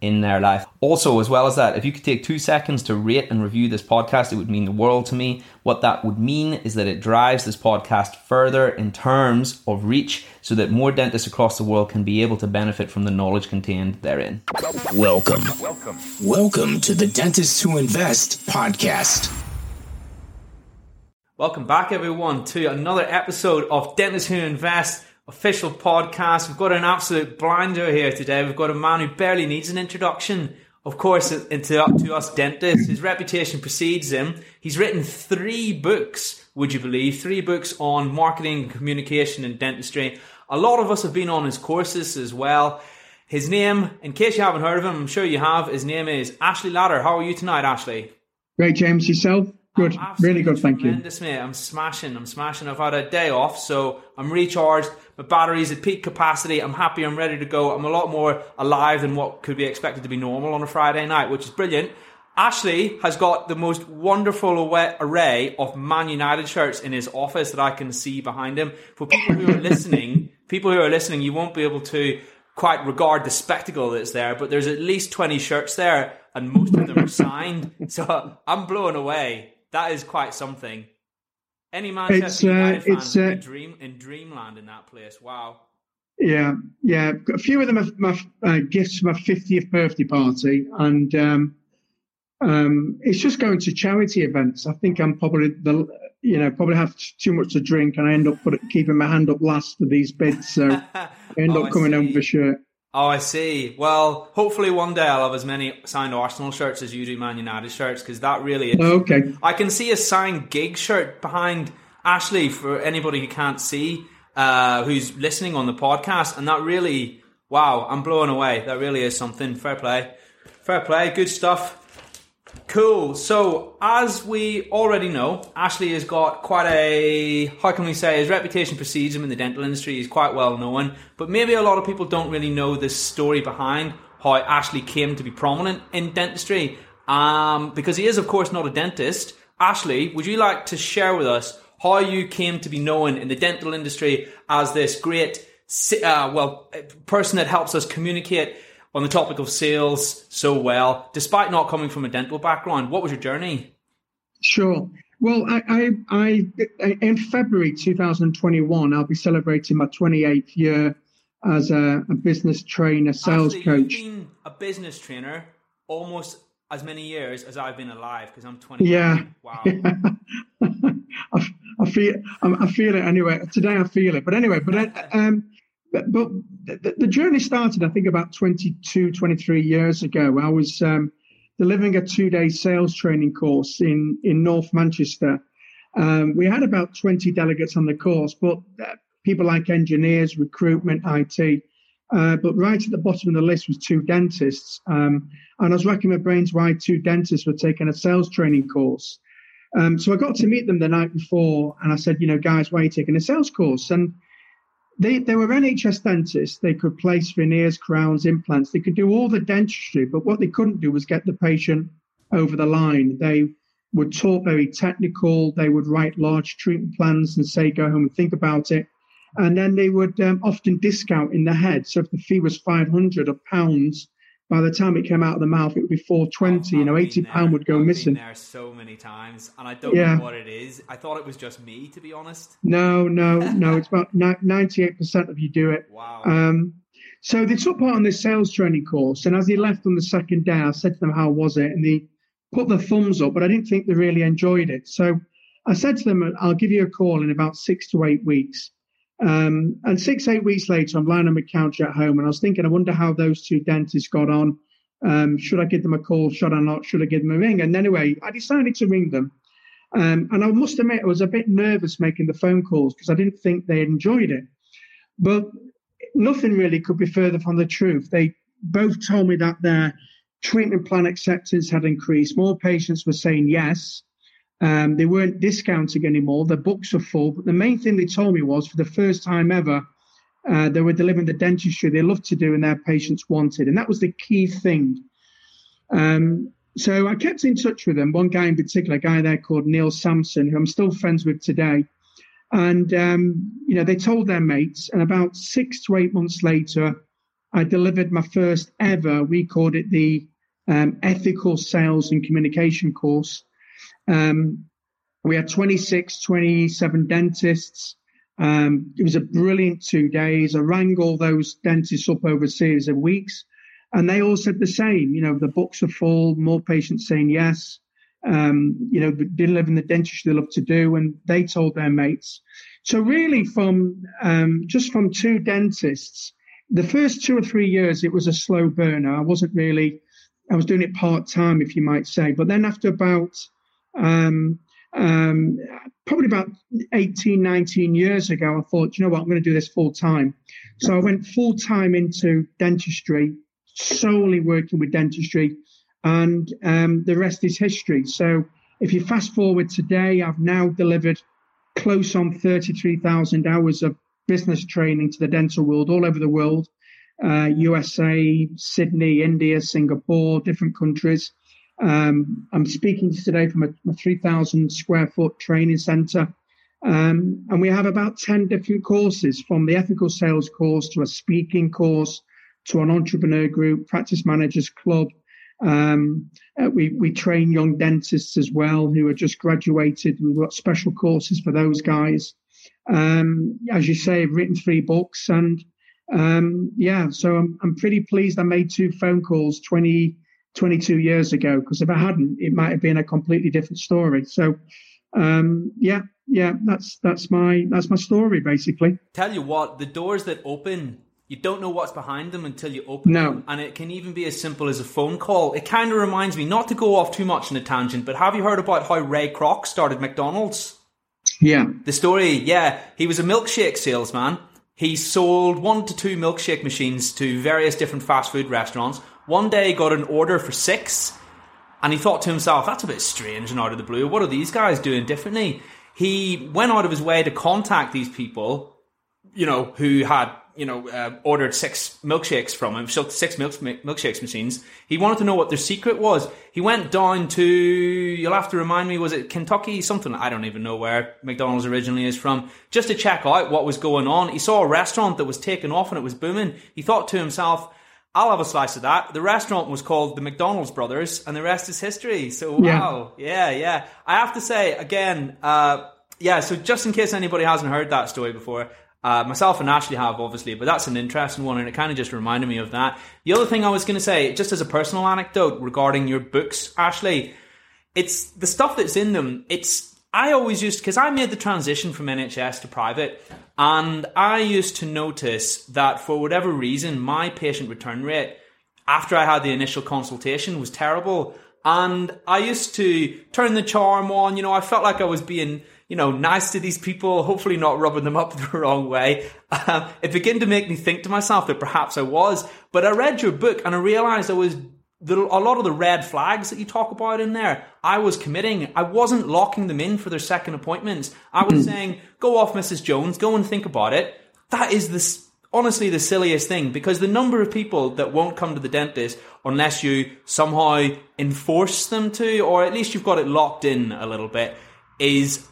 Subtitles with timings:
[0.00, 0.66] in their life.
[0.80, 3.68] Also, as well as that, if you could take two seconds to rate and review
[3.68, 5.42] this podcast, it would mean the world to me.
[5.62, 10.26] What that would mean is that it drives this podcast further in terms of reach
[10.40, 13.48] so that more dentists across the world can be able to benefit from the knowledge
[13.48, 14.42] contained therein.
[14.94, 15.42] Welcome.
[15.60, 15.98] Welcome.
[16.22, 19.36] Welcome to the Dentists Who Invest podcast.
[21.36, 26.48] Welcome back, everyone, to another episode of Dentists Who Invest official podcast.
[26.48, 28.44] We've got an absolute blinder here today.
[28.44, 30.56] We've got a man who barely needs an introduction.
[30.84, 34.40] Of course, into to us dentists, his reputation precedes him.
[34.60, 37.20] He's written three books, would you believe?
[37.20, 40.18] Three books on marketing, communication, and dentistry.
[40.48, 42.82] A lot of us have been on his courses as well.
[43.26, 45.68] His name, in case you haven't heard of him, I'm sure you have.
[45.68, 47.04] His name is Ashley Latter.
[47.04, 48.10] How are you tonight, Ashley?
[48.58, 49.08] Great, James.
[49.08, 49.46] Yourself?
[49.76, 50.58] Good, really good.
[50.58, 50.92] Thank you.
[50.92, 51.38] Mate.
[51.38, 52.16] I'm smashing.
[52.16, 52.66] I'm smashing.
[52.66, 54.90] I've had a day off, so I'm recharged.
[55.16, 56.60] My battery's at peak capacity.
[56.60, 57.04] I'm happy.
[57.04, 57.74] I'm ready to go.
[57.74, 60.66] I'm a lot more alive than what could be expected to be normal on a
[60.66, 61.92] Friday night, which is brilliant.
[62.36, 67.60] Ashley has got the most wonderful array of Man United shirts in his office that
[67.60, 68.72] I can see behind him.
[68.96, 72.20] For people who are listening, people who are listening, you won't be able to
[72.56, 76.74] quite regard the spectacle that's there, but there's at least 20 shirts there, and most
[76.74, 77.72] of them are signed.
[77.88, 80.84] So I'm blown away that is quite something.
[81.72, 85.20] Any Manchester it's, uh, United fan it's, uh, in dream in dreamland in that place.
[85.20, 85.60] Wow.
[86.18, 87.12] Yeah, yeah.
[87.32, 91.54] A few of them are my uh, gifts for my fiftieth birthday party, and um,
[92.42, 94.66] um, it's just going to charity events.
[94.66, 95.86] I think I'm probably the
[96.22, 99.06] you know probably have too much to drink, and I end up put, keeping my
[99.06, 100.48] hand up last for these bids.
[100.48, 102.56] So I end oh, up coming home for sure.
[102.92, 103.76] Oh, I see.
[103.78, 107.36] Well, hopefully one day I'll have as many signed Arsenal shirts as you do Man
[107.36, 108.80] United shirts because that really is.
[108.80, 109.34] Okay.
[109.42, 111.70] I can see a signed Giggs shirt behind
[112.04, 117.22] Ashley for anybody who can't see, uh, who's listening on the podcast, and that really,
[117.48, 118.64] wow, I'm blown away.
[118.66, 119.54] That really is something.
[119.54, 120.12] Fair play.
[120.62, 121.10] Fair play.
[121.10, 121.79] Good stuff.
[122.70, 123.16] Cool.
[123.16, 128.28] So, as we already know, Ashley has got quite a, how can we say, his
[128.28, 129.96] reputation precedes him in the dental industry.
[129.96, 133.40] He's quite well known, but maybe a lot of people don't really know the story
[133.40, 136.78] behind how Ashley came to be prominent in dentistry.
[137.08, 139.34] Um, because he is, of course, not a dentist.
[139.58, 143.26] Ashley, would you like to share with us how you came to be known in
[143.26, 145.44] the dental industry as this great,
[146.04, 146.70] uh, well,
[147.06, 148.54] person that helps us communicate
[148.94, 152.90] on the topic of sales so well, despite not coming from a dental background.
[152.90, 153.74] What was your journey?
[154.40, 154.88] Sure.
[155.20, 156.46] Well, I, I, I
[157.02, 160.96] in February 2021, I'll be celebrating my 28th year
[161.44, 163.92] as a, a business trainer, sales Actually, coach.
[163.92, 165.44] You've been a business trainer
[165.88, 166.38] almost
[166.70, 168.84] as many years as I've been alive because I'm 20.
[168.84, 169.24] Yeah.
[169.42, 169.60] Wow.
[169.66, 171.46] I,
[171.80, 173.40] I, feel I feel it anyway.
[173.52, 175.50] Today I feel it, but anyway, but um,
[175.92, 176.28] but, but
[176.64, 180.38] the, the, journey started, I think, about 22, 23 years ago.
[180.40, 181.12] I was um,
[181.58, 185.42] delivering a two day sales training course in, in North Manchester.
[185.96, 191.02] Um, we had about 20 delegates on the course, but uh, people like engineers, recruitment,
[191.04, 191.62] IT.
[192.12, 194.80] Uh, but right at the bottom of the list was two dentists.
[194.86, 198.68] Um, and I was racking my brains why two dentists were taking a sales training
[198.68, 199.18] course.
[199.78, 202.38] Um, so I got to meet them the night before and I said, you know,
[202.38, 203.90] guys, why are you taking a sales course?
[203.90, 204.14] And
[205.00, 206.58] they, they were NHS dentists.
[206.58, 208.70] They could place veneers, crowns, implants.
[208.70, 211.90] They could do all the dentistry, but what they couldn't do was get the patient
[212.32, 213.16] over the line.
[213.18, 213.48] They
[213.94, 215.52] would talk very technical.
[215.52, 218.86] They would write large treatment plans and say, go home and think about it.
[219.38, 221.86] And then they would um, often discount in the head.
[221.86, 224.08] So if the fee was 500 or pounds,
[224.50, 226.76] by the time it came out of the mouth, it would be 420.
[226.76, 228.14] you know, 80 pound would go I've missing.
[228.14, 230.16] there so many times, and I don't yeah.
[230.16, 230.82] know what it is.
[230.88, 232.56] I thought it was just me, to be honest.
[232.64, 233.76] No, no, no.
[233.76, 235.86] It's about 98% of you do it.
[235.88, 236.22] Wow.
[236.24, 236.74] Um,
[237.22, 240.02] so they took part in this sales training course, and as they left on the
[240.02, 242.06] second day, I said to them, "How was it?" And they
[242.52, 244.88] put their thumbs up, but I didn't think they really enjoyed it.
[244.88, 245.20] So
[245.66, 248.72] I said to them, "I'll give you a call in about six to eight weeks."
[249.20, 252.28] Um, and six, eight weeks later, I'm lying on my couch at home and I
[252.28, 254.58] was thinking, I wonder how those two dentists got on.
[255.06, 256.30] Um, should I give them a call?
[256.30, 256.84] Should I not?
[256.84, 257.60] Should I give them a ring?
[257.60, 259.32] And anyway, I decided to ring them.
[259.94, 263.10] Um, and I must admit, I was a bit nervous making the phone calls because
[263.10, 264.44] I didn't think they enjoyed it.
[265.18, 265.50] But
[266.14, 268.10] nothing really could be further from the truth.
[268.10, 269.94] They both told me that their
[270.42, 272.36] treatment plan acceptance had increased.
[272.36, 274.02] More patients were saying yes.
[274.60, 276.44] Um, they weren't discounting anymore.
[276.44, 277.32] The books are full.
[277.32, 279.86] But the main thing they told me was for the first time ever,
[280.48, 283.68] uh, they were delivering the dentistry they loved to do and their patients wanted.
[283.68, 285.02] And that was the key thing.
[285.90, 288.12] Um, so I kept in touch with them.
[288.12, 291.42] One guy in particular, a guy there called Neil Sampson, who I'm still friends with
[291.42, 291.84] today.
[292.52, 294.90] And, um, you know, they told their mates.
[294.92, 297.02] And about six to eight months later,
[297.52, 300.26] I delivered my first ever, we called it the
[300.68, 303.44] um, Ethical Sales and Communication course.
[304.08, 304.66] Um,
[305.22, 307.96] we had 26, 27 dentists.
[308.38, 310.54] Um, it was a brilliant two days.
[310.54, 313.44] I rang all those dentists up over a series of weeks,
[313.92, 315.14] and they all said the same.
[315.14, 317.78] You know, the books are full, more patients saying yes.
[318.26, 322.40] Um, you know, delivering the dentistry they love to do, and they told their mates.
[322.82, 326.32] So really, from um, just from two dentists,
[326.70, 329.14] the first two or three years, it was a slow burner.
[329.14, 330.00] I wasn't really,
[330.50, 332.32] I was doing it part time, if you might say.
[332.32, 333.36] But then after about
[333.98, 334.58] um,
[334.96, 335.58] um,
[336.06, 336.48] probably about
[336.92, 339.92] 18, 19 years ago, I thought, you know what, I'm going to do this full
[339.92, 340.34] time.
[340.80, 343.34] So I went full time into dentistry,
[343.74, 345.56] solely working with dentistry,
[346.02, 348.04] and um, the rest is history.
[348.06, 348.44] So
[348.80, 351.20] if you fast forward today, I've now delivered
[351.76, 353.96] close on 33,000 hours of
[354.26, 356.68] business training to the dental world all over the world.
[357.22, 361.32] Uh, USA, Sydney, India, Singapore, different countries.
[361.80, 366.32] Um, I'm speaking today from a, a 3,000 square foot training center.
[366.84, 371.06] Um, and we have about 10 different courses from the ethical sales course to a
[371.06, 372.22] speaking course
[372.66, 375.08] to an entrepreneur group, practice managers club.
[375.62, 376.30] Um,
[376.62, 380.18] uh, we, we train young dentists as well who are just graduated.
[380.20, 382.34] We've got special courses for those guys.
[382.90, 385.62] Um, as you say, I've written three books and
[386.12, 390.16] um, yeah, so I'm, I'm pretty pleased I made two phone calls 20,
[390.54, 394.24] 22 years ago because if I hadn't, it might have been a completely different story.
[394.24, 394.56] So,
[395.16, 398.98] um, yeah, yeah, that's that's my that's my story basically.
[399.12, 400.98] Tell you what, the doors that open,
[401.28, 403.24] you don't know what's behind them until you open no.
[403.24, 405.52] them, and it can even be as simple as a phone call.
[405.54, 408.16] It kind of reminds me, not to go off too much in a tangent, but
[408.16, 410.78] have you heard about how Ray Kroc started McDonald's?
[411.40, 412.32] Yeah, the story.
[412.32, 414.38] Yeah, he was a milkshake salesman.
[414.74, 419.72] He sold one to two milkshake machines to various different fast food restaurants one day
[419.72, 421.12] got an order for six,
[421.82, 424.06] and he thought to himself, that's a bit strange and out of the blue.
[424.06, 425.62] What are these guys doing differently?
[425.94, 428.76] He went out of his way to contact these people,
[429.34, 434.20] you know, who had, you know, uh, ordered six milkshakes from him, six milk, milkshakes
[434.20, 434.64] machines.
[434.88, 436.28] He wanted to know what their secret was.
[436.52, 439.80] He went down to, you'll have to remind me, was it Kentucky?
[439.80, 443.64] Something, I don't even know where McDonald's originally is from, just to check out what
[443.64, 444.30] was going on.
[444.30, 446.54] He saw a restaurant that was taking off and it was booming.
[446.74, 447.72] He thought to himself,
[448.14, 449.14] I'll have a slice of that.
[449.14, 452.30] The restaurant was called the McDonald's Brothers, and the rest is history.
[452.30, 453.58] So wow, yeah, yeah.
[453.58, 453.86] yeah.
[454.06, 456.40] I have to say again, uh, yeah.
[456.40, 458.70] So just in case anybody hasn't heard that story before,
[459.04, 461.96] uh, myself and Ashley have obviously, but that's an interesting one, and it kind of
[461.96, 462.98] just reminded me of that.
[463.24, 466.20] The other thing I was going to say, just as a personal anecdote regarding your
[466.20, 467.34] books, Ashley,
[467.94, 469.44] it's the stuff that's in them.
[469.48, 473.22] It's I always used because I made the transition from NHS to private,
[473.56, 478.36] and I used to notice that for whatever reason, my patient return rate
[478.88, 481.38] after I had the initial consultation was terrible.
[481.64, 485.20] And I used to turn the charm on, you know, I felt like I was
[485.20, 489.30] being, you know, nice to these people, hopefully not rubbing them up the wrong way.
[489.50, 492.48] Uh, it began to make me think to myself that perhaps I was.
[492.72, 494.56] But I read your book and I realized I was
[495.00, 498.16] the, a lot of the red flags that you talk about in there, I was
[498.16, 498.70] committing.
[498.76, 501.14] I wasn't locking them in for their second appointments.
[501.32, 501.70] I was hmm.
[501.70, 502.82] saying, go off, Mrs.
[502.82, 504.14] Jones, go and think about it.
[504.50, 508.54] That is this, honestly the silliest thing because the number of people that won't come
[508.54, 510.88] to the dentist unless you somehow
[511.18, 514.54] enforce them to, or at least you've got it locked in a little bit,
[514.98, 515.46] is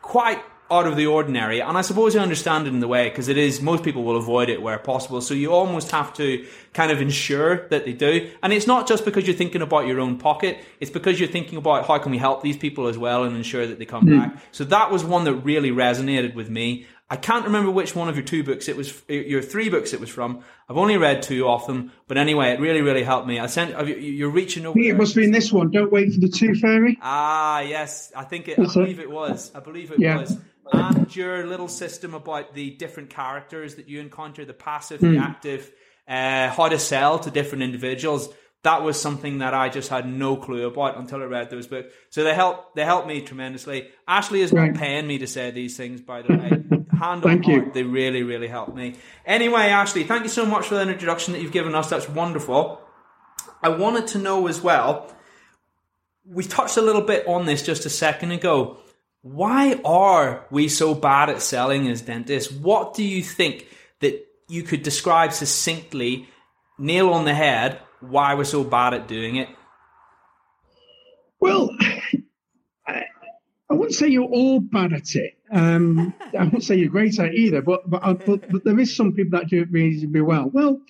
[0.00, 1.60] quite out of the ordinary.
[1.60, 4.16] And I suppose I understand it in the way because it is, most people will
[4.16, 5.20] avoid it where possible.
[5.20, 8.30] So you almost have to kind of ensure that they do.
[8.42, 10.58] And it's not just because you're thinking about your own pocket.
[10.80, 13.66] It's because you're thinking about how can we help these people as well and ensure
[13.66, 14.18] that they come mm.
[14.18, 14.42] back.
[14.52, 16.86] So that was one that really resonated with me.
[17.08, 20.00] I can't remember which one of your two books it was, your three books it
[20.00, 20.42] was from.
[20.68, 23.38] I've only read two of them, but anyway, it really, really helped me.
[23.38, 24.76] I sent, you're reaching over.
[24.76, 25.70] It must be in this one.
[25.70, 26.98] Don't wait for the Tooth Fairy.
[27.00, 28.10] Ah, yes.
[28.16, 29.52] I think it, I believe it was.
[29.54, 30.18] I believe it yeah.
[30.18, 30.36] was
[30.72, 35.12] and your little system about the different characters that you encounter, the passive, mm.
[35.12, 35.70] the active,
[36.08, 38.28] uh, how to sell to different individuals.
[38.62, 41.92] That was something that I just had no clue about until I read those books.
[42.10, 43.88] So they help they helped me tremendously.
[44.08, 44.72] Ashley is right.
[44.72, 46.48] not paying me to say these things, by the way.
[46.98, 48.96] Hand on heart, they really, really helped me.
[49.24, 51.90] Anyway, Ashley, thank you so much for the introduction that you've given us.
[51.90, 52.80] That's wonderful.
[53.62, 55.12] I wanted to know as well
[56.28, 58.78] we touched a little bit on this just a second ago.
[59.26, 62.52] Why are we so bad at selling as dentists?
[62.52, 63.66] What do you think
[63.98, 66.28] that you could describe succinctly,
[66.78, 69.48] nail on the head, why we're so bad at doing it?
[71.40, 71.70] Well,
[72.86, 73.02] I,
[73.68, 75.36] I wouldn't say you're all bad at it.
[75.50, 78.78] Um, I wouldn't say you're great at it either, but but, uh, but but there
[78.78, 80.48] is some people that do it reasonably well.
[80.52, 80.80] Well,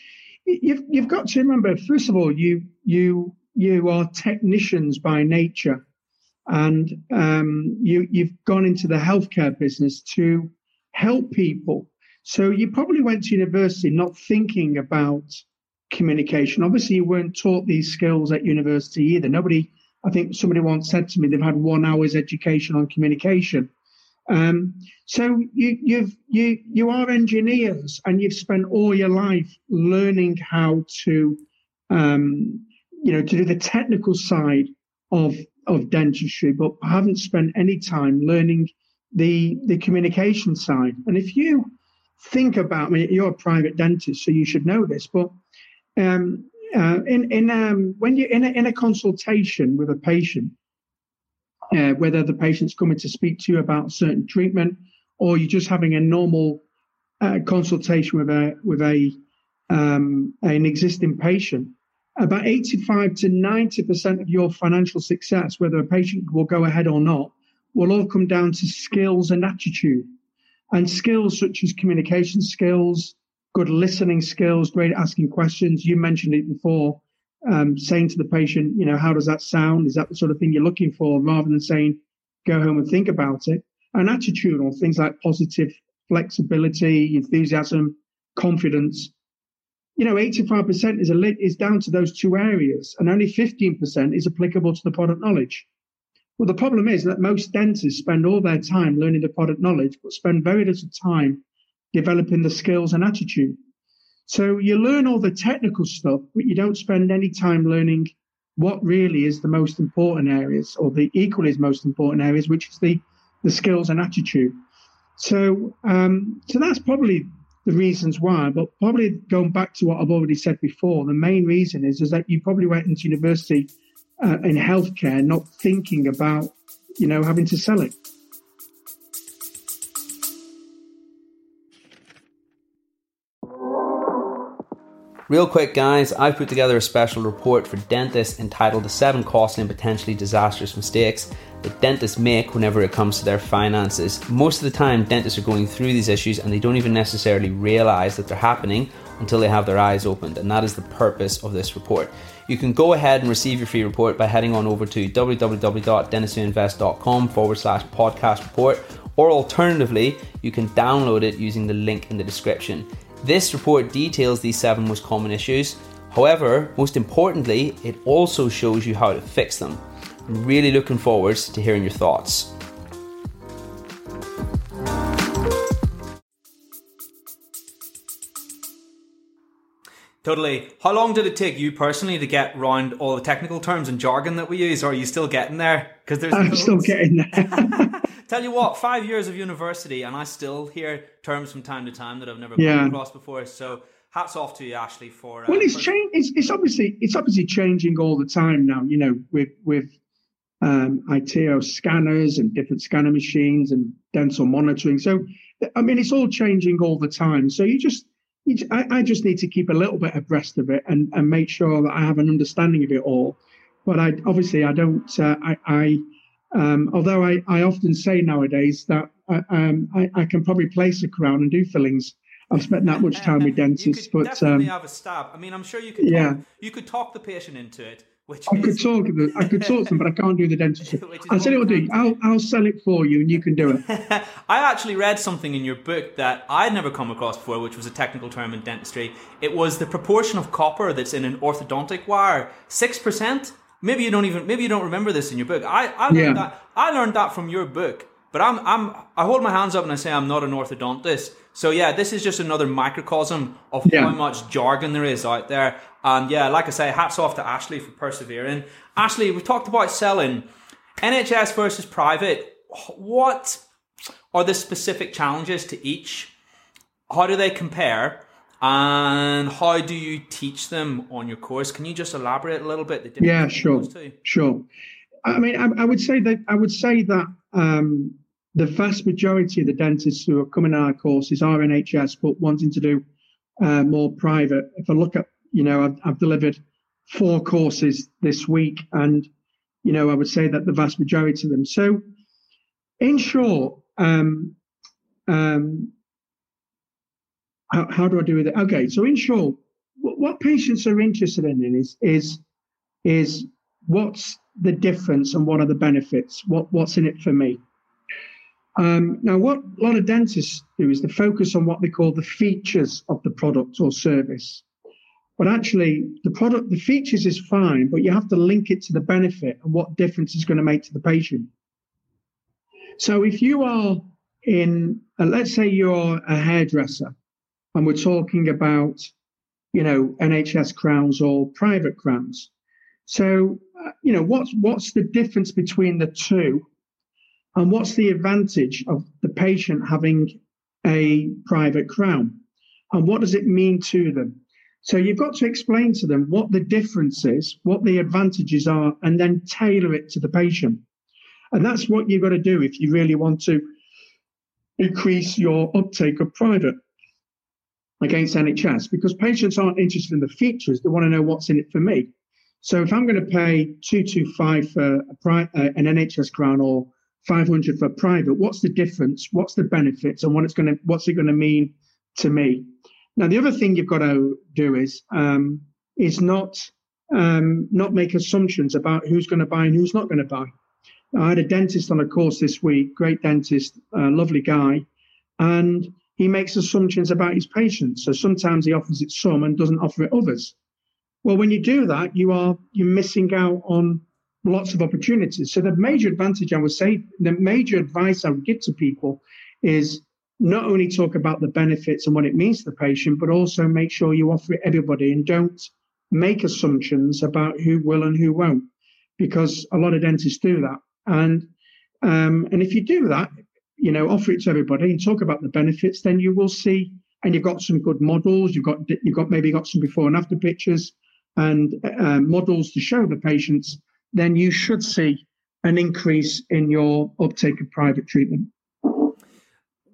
[0.45, 5.87] you've you've got to remember, first of all, you you you are technicians by nature,
[6.49, 10.51] and um, you you've gone into the healthcare business to
[10.93, 11.89] help people.
[12.23, 15.25] So you probably went to university not thinking about
[15.93, 16.63] communication.
[16.63, 19.29] Obviously, you weren't taught these skills at university either.
[19.29, 19.71] Nobody,
[20.05, 23.71] I think somebody once said to me, they've had one hour's education on communication.
[24.29, 24.75] Um,
[25.05, 30.85] so you, you've you you are engineers, and you've spent all your life learning how
[31.05, 31.37] to
[31.91, 32.67] um,
[33.03, 34.67] you know, to do the technical side
[35.13, 35.35] of
[35.67, 38.69] of dentistry, but I haven't spent any time learning
[39.13, 40.97] the the communication side.
[41.07, 41.65] And if you
[42.31, 45.31] think about, mean, you're a private dentist, so you should know this, but
[45.97, 50.53] um, uh, in in um, when you're in a, in a consultation with a patient,
[51.75, 54.77] uh, whether the patient's coming to speak to you about certain treatment
[55.19, 56.63] or you're just having a normal
[57.21, 59.13] uh, consultation with a with a
[59.71, 61.69] um, an existing patient,
[62.19, 67.01] about 85 to 90% of your financial success, whether a patient will go ahead or
[67.01, 67.31] not,
[67.75, 70.07] will all come down to skills and attitude.
[70.73, 73.15] And skills such as communication skills,
[73.55, 75.85] good listening skills, great asking questions.
[75.85, 77.01] You mentioned it before,
[77.51, 79.87] um, saying to the patient, you know, how does that sound?
[79.87, 81.99] Is that the sort of thing you're looking for rather than saying,
[82.47, 83.63] go home and think about it?
[83.95, 85.73] And attitudinal things like positive
[86.09, 87.97] flexibility, enthusiasm,
[88.37, 89.11] confidence
[89.97, 94.27] you know, 85% is, a, is down to those two areas, and only 15% is
[94.27, 95.67] applicable to the product knowledge.
[96.39, 99.99] Well, the problem is that most dentists spend all their time learning the product knowledge,
[100.03, 101.43] but spend very little time
[101.95, 103.57] developing the skills and attitude.
[104.27, 108.09] So you learn all the technical stuff, but you don't spend any time learning
[108.57, 112.69] what really is the most important areas, or the equally as most important areas, which
[112.69, 113.01] is the
[113.45, 114.53] the skills and attitude.
[115.19, 117.27] So, um, so that's probably
[117.67, 121.45] the reasons why, but probably going back to what I've already said before, the main
[121.45, 123.69] reason is is that you probably went into university
[124.25, 126.49] uh, in healthcare not thinking about,
[126.97, 127.93] you know, having to sell it.
[135.29, 139.63] Real quick, guys, I've put together a special report for dentists entitled The Seven Costly
[139.63, 141.33] and Potentially Disastrous Mistakes
[141.63, 144.29] that dentists make whenever it comes to their finances.
[144.29, 147.51] Most of the time, dentists are going through these issues and they don't even necessarily
[147.51, 151.43] realize that they're happening until they have their eyes opened, and that is the purpose
[151.43, 152.11] of this report.
[152.49, 157.29] You can go ahead and receive your free report by heading on over to www.dentistwhoinvest.com
[157.29, 158.81] forward slash podcast report,
[159.17, 162.87] or alternatively, you can download it using the link in the description.
[163.25, 165.77] This report details these seven most common issues.
[166.17, 169.79] However, most importantly, it also shows you how to fix them.
[170.27, 172.55] I'm really looking forward to hearing your thoughts.
[180.25, 180.71] Totally.
[180.81, 184.01] How long did it take you personally to get around all the technical terms and
[184.01, 184.83] jargon that we use?
[184.83, 185.97] Or are you still getting there?
[186.03, 186.63] Because there's I'm loads.
[186.63, 188.03] still getting there.
[188.29, 191.93] Tell you what, five years of university, and I still hear terms from time to
[191.93, 192.79] time that I've never yeah.
[192.79, 193.45] come across before.
[193.45, 193.83] So
[194.17, 195.45] hats off to you, Ashley, for.
[195.45, 196.11] Uh, well, it's changed.
[196.15, 198.83] It's, it's obviously it's obviously changing all the time now.
[198.83, 199.91] You know, with with
[200.63, 204.99] um, ITO scanners and different scanner machines and dental monitoring.
[204.99, 205.25] So,
[205.75, 207.51] I mean, it's all changing all the time.
[207.51, 208.07] So you just,
[208.47, 211.29] you, I, I, just need to keep a little bit abreast of it and, and
[211.29, 213.37] make sure that I have an understanding of it all.
[213.85, 215.09] But I obviously I don't.
[215.21, 215.99] Uh, I, I
[216.53, 220.69] um, although I, I often say nowadays that I, uh, um, I, I can probably
[220.69, 222.15] place a crown and do fillings.
[222.51, 225.27] I've spent that much time with dentists, but definitely um, have a stab.
[225.35, 226.09] I mean, I'm sure you could.
[226.09, 226.35] Yeah.
[226.35, 229.33] Talk, you could talk the patient into it which I could talk them.
[229.37, 231.01] I could talk them, but I can't do the dentistry.
[231.31, 231.89] I said it will do.
[231.93, 233.85] I'll I'll sell it for you, and you can do it.
[234.49, 237.87] I actually read something in your book that I'd never come across before, which was
[237.87, 239.13] a technical term in dentistry.
[239.41, 242.51] It was the proportion of copper that's in an orthodontic wire.
[242.69, 243.53] Six percent.
[243.81, 244.47] Maybe you don't even.
[244.47, 245.63] Maybe you don't remember this in your book.
[245.63, 246.33] I I learned yeah.
[246.33, 246.63] that.
[246.75, 248.09] I learned that from your book.
[248.37, 251.31] But I'm I'm I hold my hands up and I say I'm not an orthodontist.
[251.55, 254.03] So yeah, this is just another microcosm of yeah.
[254.03, 255.81] how much jargon there is out there.
[256.05, 258.65] And yeah, like I say, hats off to Ashley for persevering.
[258.95, 260.43] Ashley, we talked about selling
[260.99, 262.59] NHS versus private.
[262.99, 263.59] What
[264.35, 266.31] are the specific challenges to each?
[267.11, 268.23] How do they compare?
[268.61, 271.73] And how do you teach them on your course?
[271.73, 273.17] Can you just elaborate a little bit?
[273.19, 273.83] yeah, sure,
[274.25, 274.63] sure.
[275.25, 278.15] I mean, I, I, would say that I would say that um,
[278.57, 282.41] the vast majority of the dentists who are coming on our courses are NHS, but
[282.41, 283.05] wanting to do
[283.63, 284.65] uh, more private.
[284.77, 286.59] If I look at, you know, I've, I've, delivered
[287.07, 289.29] four courses this week, and
[289.85, 291.67] you know, I would say that the vast majority of them.
[291.67, 292.01] So,
[292.99, 294.57] in short, um,
[295.29, 295.93] um,
[297.71, 298.57] how, how, do I do with it?
[298.57, 299.55] Okay, so in short,
[300.01, 302.39] what, what patients are interested in is is
[303.05, 303.45] is
[303.87, 306.43] what's the difference and what are the benefits?
[306.47, 307.59] What what's in it for me?
[308.79, 312.13] Um, now, what a lot of dentists do is they focus on what they call
[312.13, 314.63] the features of the product or service.
[315.39, 318.93] But actually, the product, the features is fine, but you have to link it to
[318.93, 321.47] the benefit and what difference it's going to make to the patient.
[322.99, 324.01] So if you are
[324.45, 327.15] in, uh, let's say you're a hairdresser,
[327.75, 328.99] and we're talking about,
[329.75, 332.51] you know, NHS crowns or private crowns.
[333.05, 336.67] So, uh, you know, what's what's the difference between the two
[337.57, 340.41] and what's the advantage of the patient having
[340.87, 342.39] a private crown?
[342.93, 344.41] And what does it mean to them?
[344.83, 348.95] So you've got to explain to them what the difference is, what the advantages are,
[349.03, 350.79] and then tailor it to the patient.
[351.53, 353.61] And that's what you've got to do if you really want to
[354.79, 356.75] increase your uptake of private
[358.03, 361.59] against NHS, because patients aren't interested in the features, they want to know what's in
[361.59, 362.09] it for me.
[362.61, 366.87] So if I'm going to pay 225 for a uh, an NHS crown or
[367.27, 368.35] 500 for private.
[368.35, 369.29] What's the difference?
[369.33, 371.75] What's the benefits, and what it's going to what's it going to mean
[372.19, 372.65] to me?
[373.17, 375.61] Now, the other thing you've got to do is um,
[375.97, 376.59] is not
[377.15, 380.47] um, not make assumptions about who's going to buy and who's not going to buy.
[381.17, 384.85] I had a dentist on a course this week, great dentist, uh, lovely guy,
[385.39, 388.05] and he makes assumptions about his patients.
[388.05, 390.55] So sometimes he offers it some and doesn't offer it others.
[391.25, 394.03] Well, when you do that, you are you're missing out on
[394.47, 395.53] lots of opportunities.
[395.53, 399.23] So the major advantage I would say, the major advice I would give to people
[399.63, 400.01] is
[400.39, 403.67] not only talk about the benefits and what it means to the patient, but also
[403.67, 405.61] make sure you offer it everybody and don't
[406.11, 408.65] make assumptions about who will and who won't,
[409.19, 410.79] because a lot of dentists do that.
[411.07, 411.49] And
[412.03, 413.31] um, and if you do that,
[413.77, 416.93] you know, offer it to everybody and talk about the benefits, then you will see.
[417.25, 418.55] And you've got some good models.
[418.55, 420.93] You've got you've got maybe got some before and after pictures
[421.37, 423.79] and uh, models to show the patients
[424.13, 425.27] then you should see
[425.65, 428.49] an increase in your uptake of private treatment.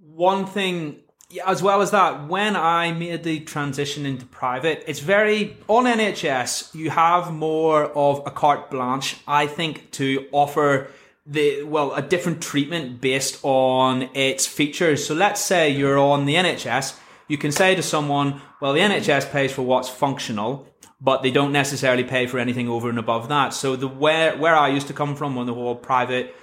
[0.00, 1.00] One thing,
[1.46, 6.74] as well as that, when I made the transition into private, it's very, on NHS,
[6.74, 10.88] you have more of a carte blanche, I think, to offer
[11.24, 16.34] the well a different treatment based on its features so let's say you're on the
[16.34, 16.98] nhs
[17.28, 20.66] you can say to someone well the nhs pays for what's functional
[21.02, 23.52] but they don't necessarily pay for anything over and above that.
[23.52, 26.34] So the where where I used to come from on the whole private,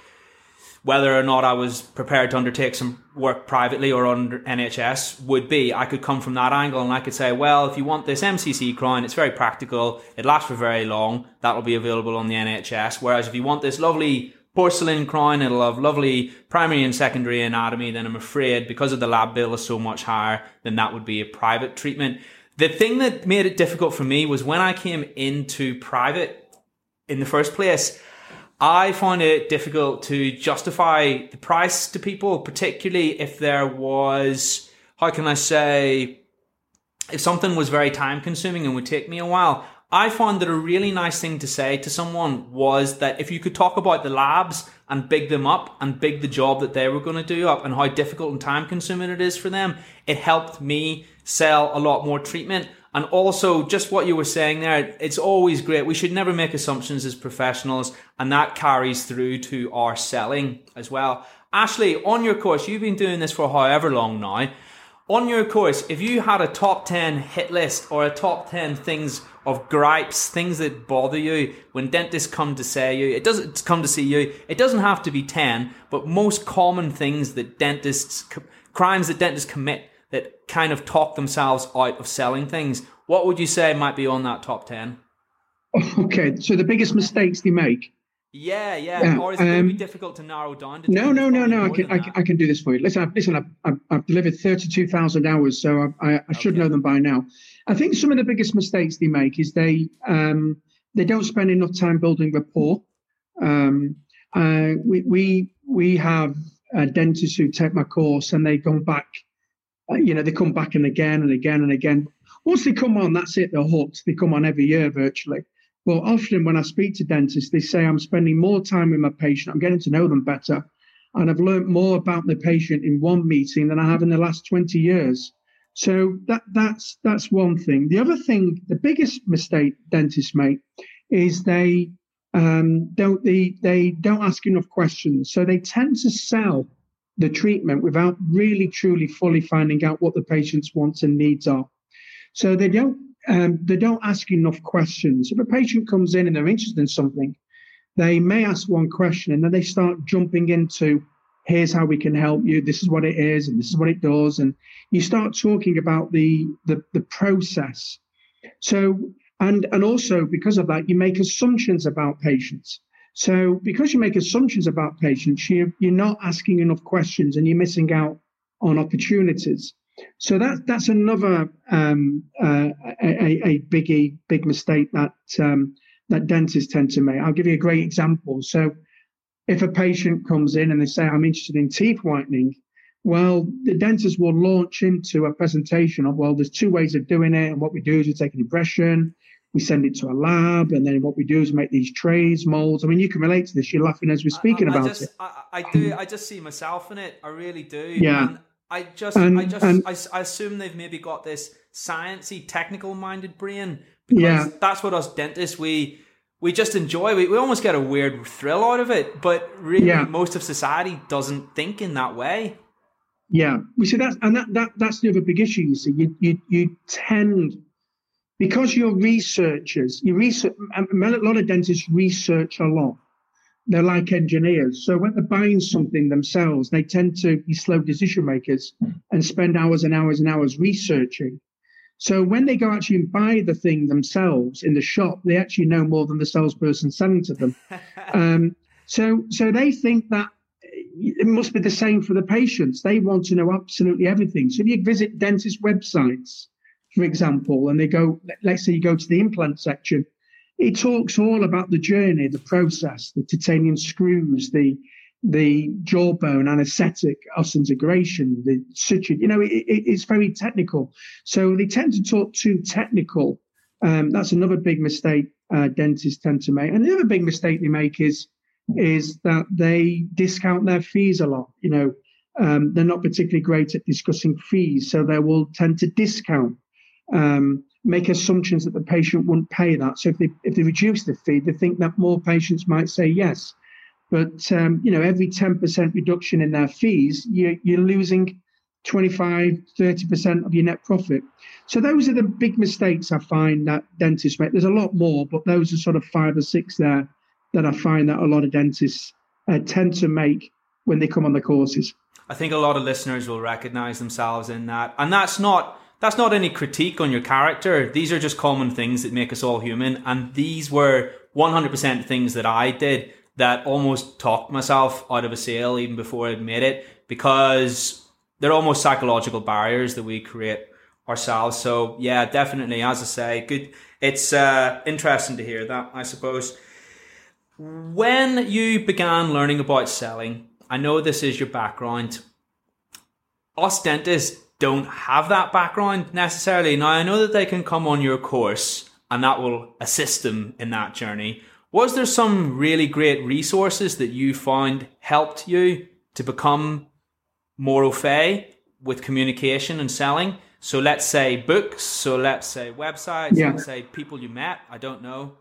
[0.82, 5.48] whether or not I was prepared to undertake some work privately or under NHS would
[5.48, 8.04] be I could come from that angle and I could say, well, if you want
[8.04, 12.28] this MCC crown, it's very practical, it lasts for very long, that'll be available on
[12.28, 13.00] the NHS.
[13.00, 17.90] Whereas if you want this lovely porcelain crown, it'll have lovely primary and secondary anatomy,
[17.90, 21.04] then I'm afraid because of the lab bill is so much higher, then that would
[21.04, 22.20] be a private treatment.
[22.60, 26.46] The thing that made it difficult for me was when I came into private
[27.08, 27.98] in the first place,
[28.60, 35.08] I found it difficult to justify the price to people, particularly if there was, how
[35.08, 36.20] can I say,
[37.10, 39.64] if something was very time consuming and would take me a while.
[39.90, 43.40] I found that a really nice thing to say to someone was that if you
[43.40, 46.88] could talk about the labs and big them up and big the job that they
[46.88, 49.78] were going to do up and how difficult and time consuming it is for them,
[50.06, 52.68] it helped me sell a lot more treatment.
[52.92, 55.86] And also, just what you were saying there, it's always great.
[55.86, 60.90] We should never make assumptions as professionals, and that carries through to our selling as
[60.90, 61.24] well.
[61.52, 64.50] Ashley, on your course, you've been doing this for however long now.
[65.08, 68.74] On your course, if you had a top 10 hit list or a top 10
[68.74, 73.64] things of gripes, things that bother you when dentists come to say you, it doesn't
[73.64, 77.58] come to see you, it doesn't have to be 10, but most common things that
[77.58, 78.24] dentists,
[78.72, 82.82] crimes that dentists commit that kind of talk themselves out of selling things.
[83.06, 84.98] What would you say might be on that top 10?
[85.98, 87.92] Okay, so the biggest mistakes they make.
[88.32, 89.02] Yeah, yeah.
[89.02, 90.82] yeah or is it um, going to be difficult to narrow down?
[90.82, 91.64] To no, no, no, no.
[91.64, 92.80] I can, I can, I, can do this for you.
[92.80, 93.36] Listen, I've, listen.
[93.36, 96.62] I've, I've, I've delivered thirty-two thousand hours, so I, I, I should okay.
[96.62, 97.24] know them by now.
[97.66, 100.60] I think some of the biggest mistakes they make is they um,
[100.94, 102.82] they don't spend enough time building rapport.
[103.42, 103.96] Um,
[104.34, 106.36] uh, we we we have
[106.76, 109.06] uh, dentists who take my course and they go back
[109.90, 112.06] uh, you know, they come back and again and again and again.
[112.44, 113.50] Once they come on, that's it.
[113.52, 114.02] They're hooked.
[114.06, 115.40] They come on every year virtually.
[115.86, 119.10] But often when I speak to dentists, they say I'm spending more time with my
[119.10, 120.64] patient, I'm getting to know them better,
[121.14, 124.18] and I've learned more about the patient in one meeting than I have in the
[124.18, 125.32] last 20 years.
[125.74, 127.88] So that that's that's one thing.
[127.88, 130.58] The other thing, the biggest mistake dentists make
[131.10, 131.92] is they
[132.34, 135.32] um, don't they they don't ask enough questions.
[135.32, 136.66] So they tend to sell
[137.18, 141.68] the treatment without really truly fully finding out what the patient's wants and needs are.
[142.32, 145.30] So they don't um, they don't ask enough questions.
[145.30, 147.36] If a patient comes in and they're interested in something,
[147.96, 151.02] they may ask one question and then they start jumping into
[151.46, 153.88] here's how we can help you this is what it is and this is what
[153.88, 154.54] it does and
[154.90, 157.98] you start talking about the the, the process
[158.60, 158.98] so
[159.40, 162.80] and and also because of that you make assumptions about patients
[163.12, 167.56] so because you make assumptions about patients you, you're not asking enough questions and you're
[167.56, 168.18] missing out
[168.60, 169.74] on opportunities
[170.18, 172.68] so that that's another um, uh,
[173.02, 175.74] a, a biggie big mistake that um,
[176.08, 178.70] that dentists tend to make i'll give you a great example so
[179.50, 182.54] if a patient comes in and they say, I'm interested in teeth whitening,
[183.02, 187.34] well, the dentist will launch into a presentation of, well, there's two ways of doing
[187.34, 187.48] it.
[187.48, 189.12] And what we do is we take an impression,
[189.52, 192.46] we send it to a lab, and then what we do is make these trays,
[192.46, 192.84] molds.
[192.84, 193.72] I mean, you can relate to this.
[193.72, 195.10] You're laughing as we're speaking I, I about just, it.
[195.18, 195.94] I, I, do.
[195.98, 197.18] I just see myself in it.
[197.22, 197.96] I really do.
[197.98, 198.28] Yeah.
[198.28, 198.38] And
[198.70, 203.36] I just, and, I just, and, I, I, assume they've maybe got this sciencey, technical-minded
[203.36, 204.48] brain because yeah.
[204.60, 206.00] that's what us dentists we
[206.40, 207.14] we just enjoy.
[207.14, 210.04] We, we almost get a weird thrill out of it, but really, yeah.
[210.04, 212.56] most of society doesn't think in that way.
[213.28, 215.62] Yeah, we see that, and that, that that's the other big issue.
[215.62, 217.62] You see, you you you tend
[218.40, 220.00] because you're researchers.
[220.02, 220.56] You research.
[220.74, 222.96] A lot of dentists research a lot.
[223.66, 228.24] They're like engineers, so when they're buying something themselves, they tend to be slow decision
[228.24, 228.72] makers
[229.12, 231.38] and spend hours and hours and hours researching.
[231.98, 235.66] So when they go actually and buy the thing themselves in the shop, they actually
[235.66, 237.54] know more than the salesperson selling to them.
[238.14, 240.30] um, so so they think that
[240.62, 242.80] it must be the same for the patients.
[242.80, 244.48] They want to know absolutely everything.
[244.48, 246.46] So if you visit dentist websites,
[246.94, 250.04] for example, and they go, let's say you go to the implant section,
[250.58, 254.76] it talks all about the journey, the process, the titanium screws, the
[255.22, 260.94] the jawbone anesthetic osseointegration, the suture, you know, it, it, it's very technical.
[261.24, 263.38] So they tend to talk too technical.
[263.84, 266.72] Um, that's another big mistake uh, dentists tend to make.
[266.72, 268.28] And another big mistake they make is
[268.76, 271.50] is that they discount their fees a lot.
[271.60, 271.92] You know,
[272.38, 276.56] um, they're not particularly great at discussing fees, so they will tend to discount,
[277.12, 279.98] um, make assumptions that the patient won't pay that.
[279.98, 283.06] So if they if they reduce the fee, they think that more patients might say
[283.06, 283.54] yes.
[284.10, 288.40] But um, you know, every 10% reduction in their fees, you're, you're losing
[288.84, 291.22] 25, 30% of your net profit.
[291.66, 294.52] So those are the big mistakes I find that dentists make.
[294.52, 297.08] There's a lot more, but those are sort of five or six there
[297.52, 299.12] that I find that a lot of dentists
[299.48, 300.52] uh, tend to make
[300.84, 301.94] when they come on the courses.
[302.28, 306.16] I think a lot of listeners will recognize themselves in that, and that's not that's
[306.16, 307.90] not any critique on your character.
[307.90, 312.34] These are just common things that make us all human, and these were 100% things
[312.34, 316.62] that I did that almost talked myself out of a sale even before I'd made
[316.62, 318.06] it because
[318.38, 320.66] they're almost psychological barriers that we create
[321.08, 321.56] ourselves.
[321.56, 323.72] So yeah, definitely, as I say, good.
[324.00, 326.56] It's uh, interesting to hear that, I suppose.
[327.58, 332.20] When you began learning about selling, I know this is your background.
[333.56, 333.82] Us
[334.60, 336.76] don't have that background necessarily.
[336.76, 340.54] Now I know that they can come on your course and that will assist them
[340.60, 341.42] in that journey.
[341.72, 346.86] Was there some really great resources that you found helped you to become
[347.56, 350.36] more au fait with communication and selling?
[350.60, 353.50] So let's say books, so let's say websites, yeah.
[353.50, 354.58] let's say people you met.
[354.70, 355.38] I don't know.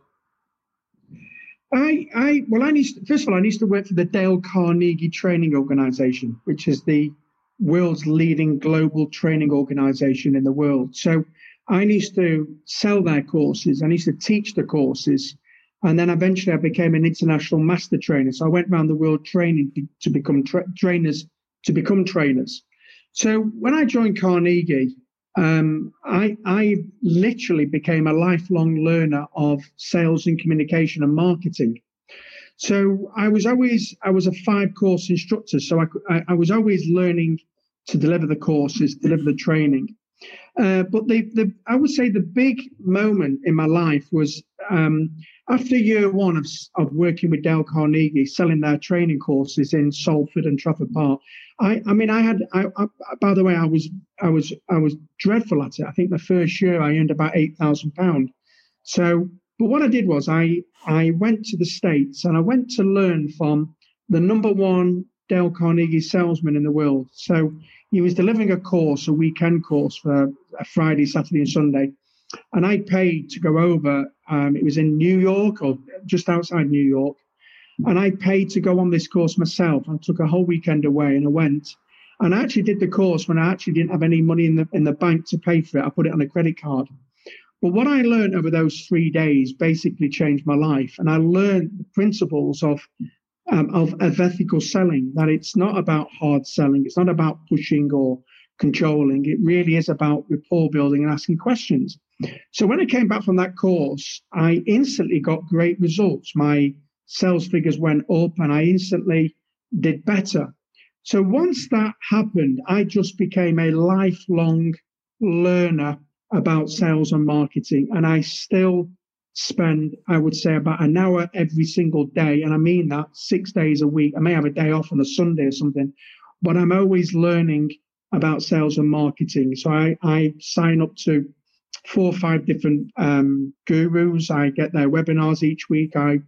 [1.74, 4.06] I, I, well, I need to, first of all, I used to work for the
[4.06, 7.12] Dale Carnegie Training Organization, which is the
[7.60, 10.95] world's leading global training organization in the world.
[10.95, 11.26] So
[11.67, 13.82] I used to sell their courses.
[13.84, 15.36] I used to teach the courses.
[15.84, 18.32] And then eventually I became an international master trainer.
[18.32, 21.26] So I went around the world training to become tra- trainers,
[21.65, 22.63] to become trainers.
[23.12, 24.95] So when I joined Carnegie,
[25.38, 31.80] um, I, I literally became a lifelong learner of sales and communication and marketing.
[32.58, 35.60] So I was always, I was a five course instructor.
[35.60, 37.39] So I, I, I was always learning
[37.91, 39.88] to deliver the courses, deliver the training.
[40.60, 45.10] Uh, but the, the, I would say the big moment in my life was um,
[45.49, 50.45] after year one of, of working with Dale Carnegie, selling their training courses in Salford
[50.45, 51.19] and Trafford Park.
[51.62, 52.39] I, I mean, I had.
[52.54, 52.86] I, I,
[53.21, 53.89] by the way, I was,
[54.21, 55.86] I was, I was dreadful at it.
[55.88, 58.30] I think the first year I earned about eight thousand pound.
[58.84, 62.69] So But what I did was I I went to the States and I went
[62.71, 63.75] to learn from
[64.08, 67.08] the number one Dale Carnegie salesman in the world.
[67.13, 67.54] So
[67.92, 71.92] he was delivering a course, a weekend course for a Friday, Saturday, and Sunday.
[72.54, 74.12] And I paid to go over.
[74.30, 77.18] Um, it was in New York or just outside New York.
[77.86, 79.84] And I paid to go on this course myself.
[79.88, 81.68] I took a whole weekend away and I went.
[82.20, 84.68] And I actually did the course when I actually didn't have any money in the
[84.74, 85.86] in the bank to pay for it.
[85.86, 86.88] I put it on a credit card.
[87.62, 90.96] But what I learned over those three days basically changed my life.
[90.98, 92.82] And I learned the principles of
[93.52, 95.12] um, of, of ethical selling.
[95.16, 96.84] That it's not about hard selling.
[96.86, 98.20] It's not about pushing or
[98.60, 99.26] controlling.
[99.26, 101.98] It really is about rapport building and asking questions.
[102.52, 106.34] So when I came back from that course, I instantly got great results.
[106.36, 106.74] My
[107.06, 109.36] sales figures went up and I instantly
[109.80, 110.54] did better.
[111.04, 114.74] So once that happened, I just became a lifelong
[115.22, 115.98] learner
[116.34, 117.88] about sales and marketing.
[117.92, 118.90] And I still
[119.34, 122.44] spend, I would say, about an hour every single day.
[122.44, 124.13] And I mean that six days a week.
[124.18, 125.94] I may have a day off on a Sunday or something,
[126.42, 127.72] but I'm always learning
[128.13, 129.56] about sales and marketing.
[129.56, 131.26] So I, I sign up to
[131.88, 134.32] four or five different um, gurus.
[134.32, 135.96] I get their webinars each week.
[135.96, 136.20] I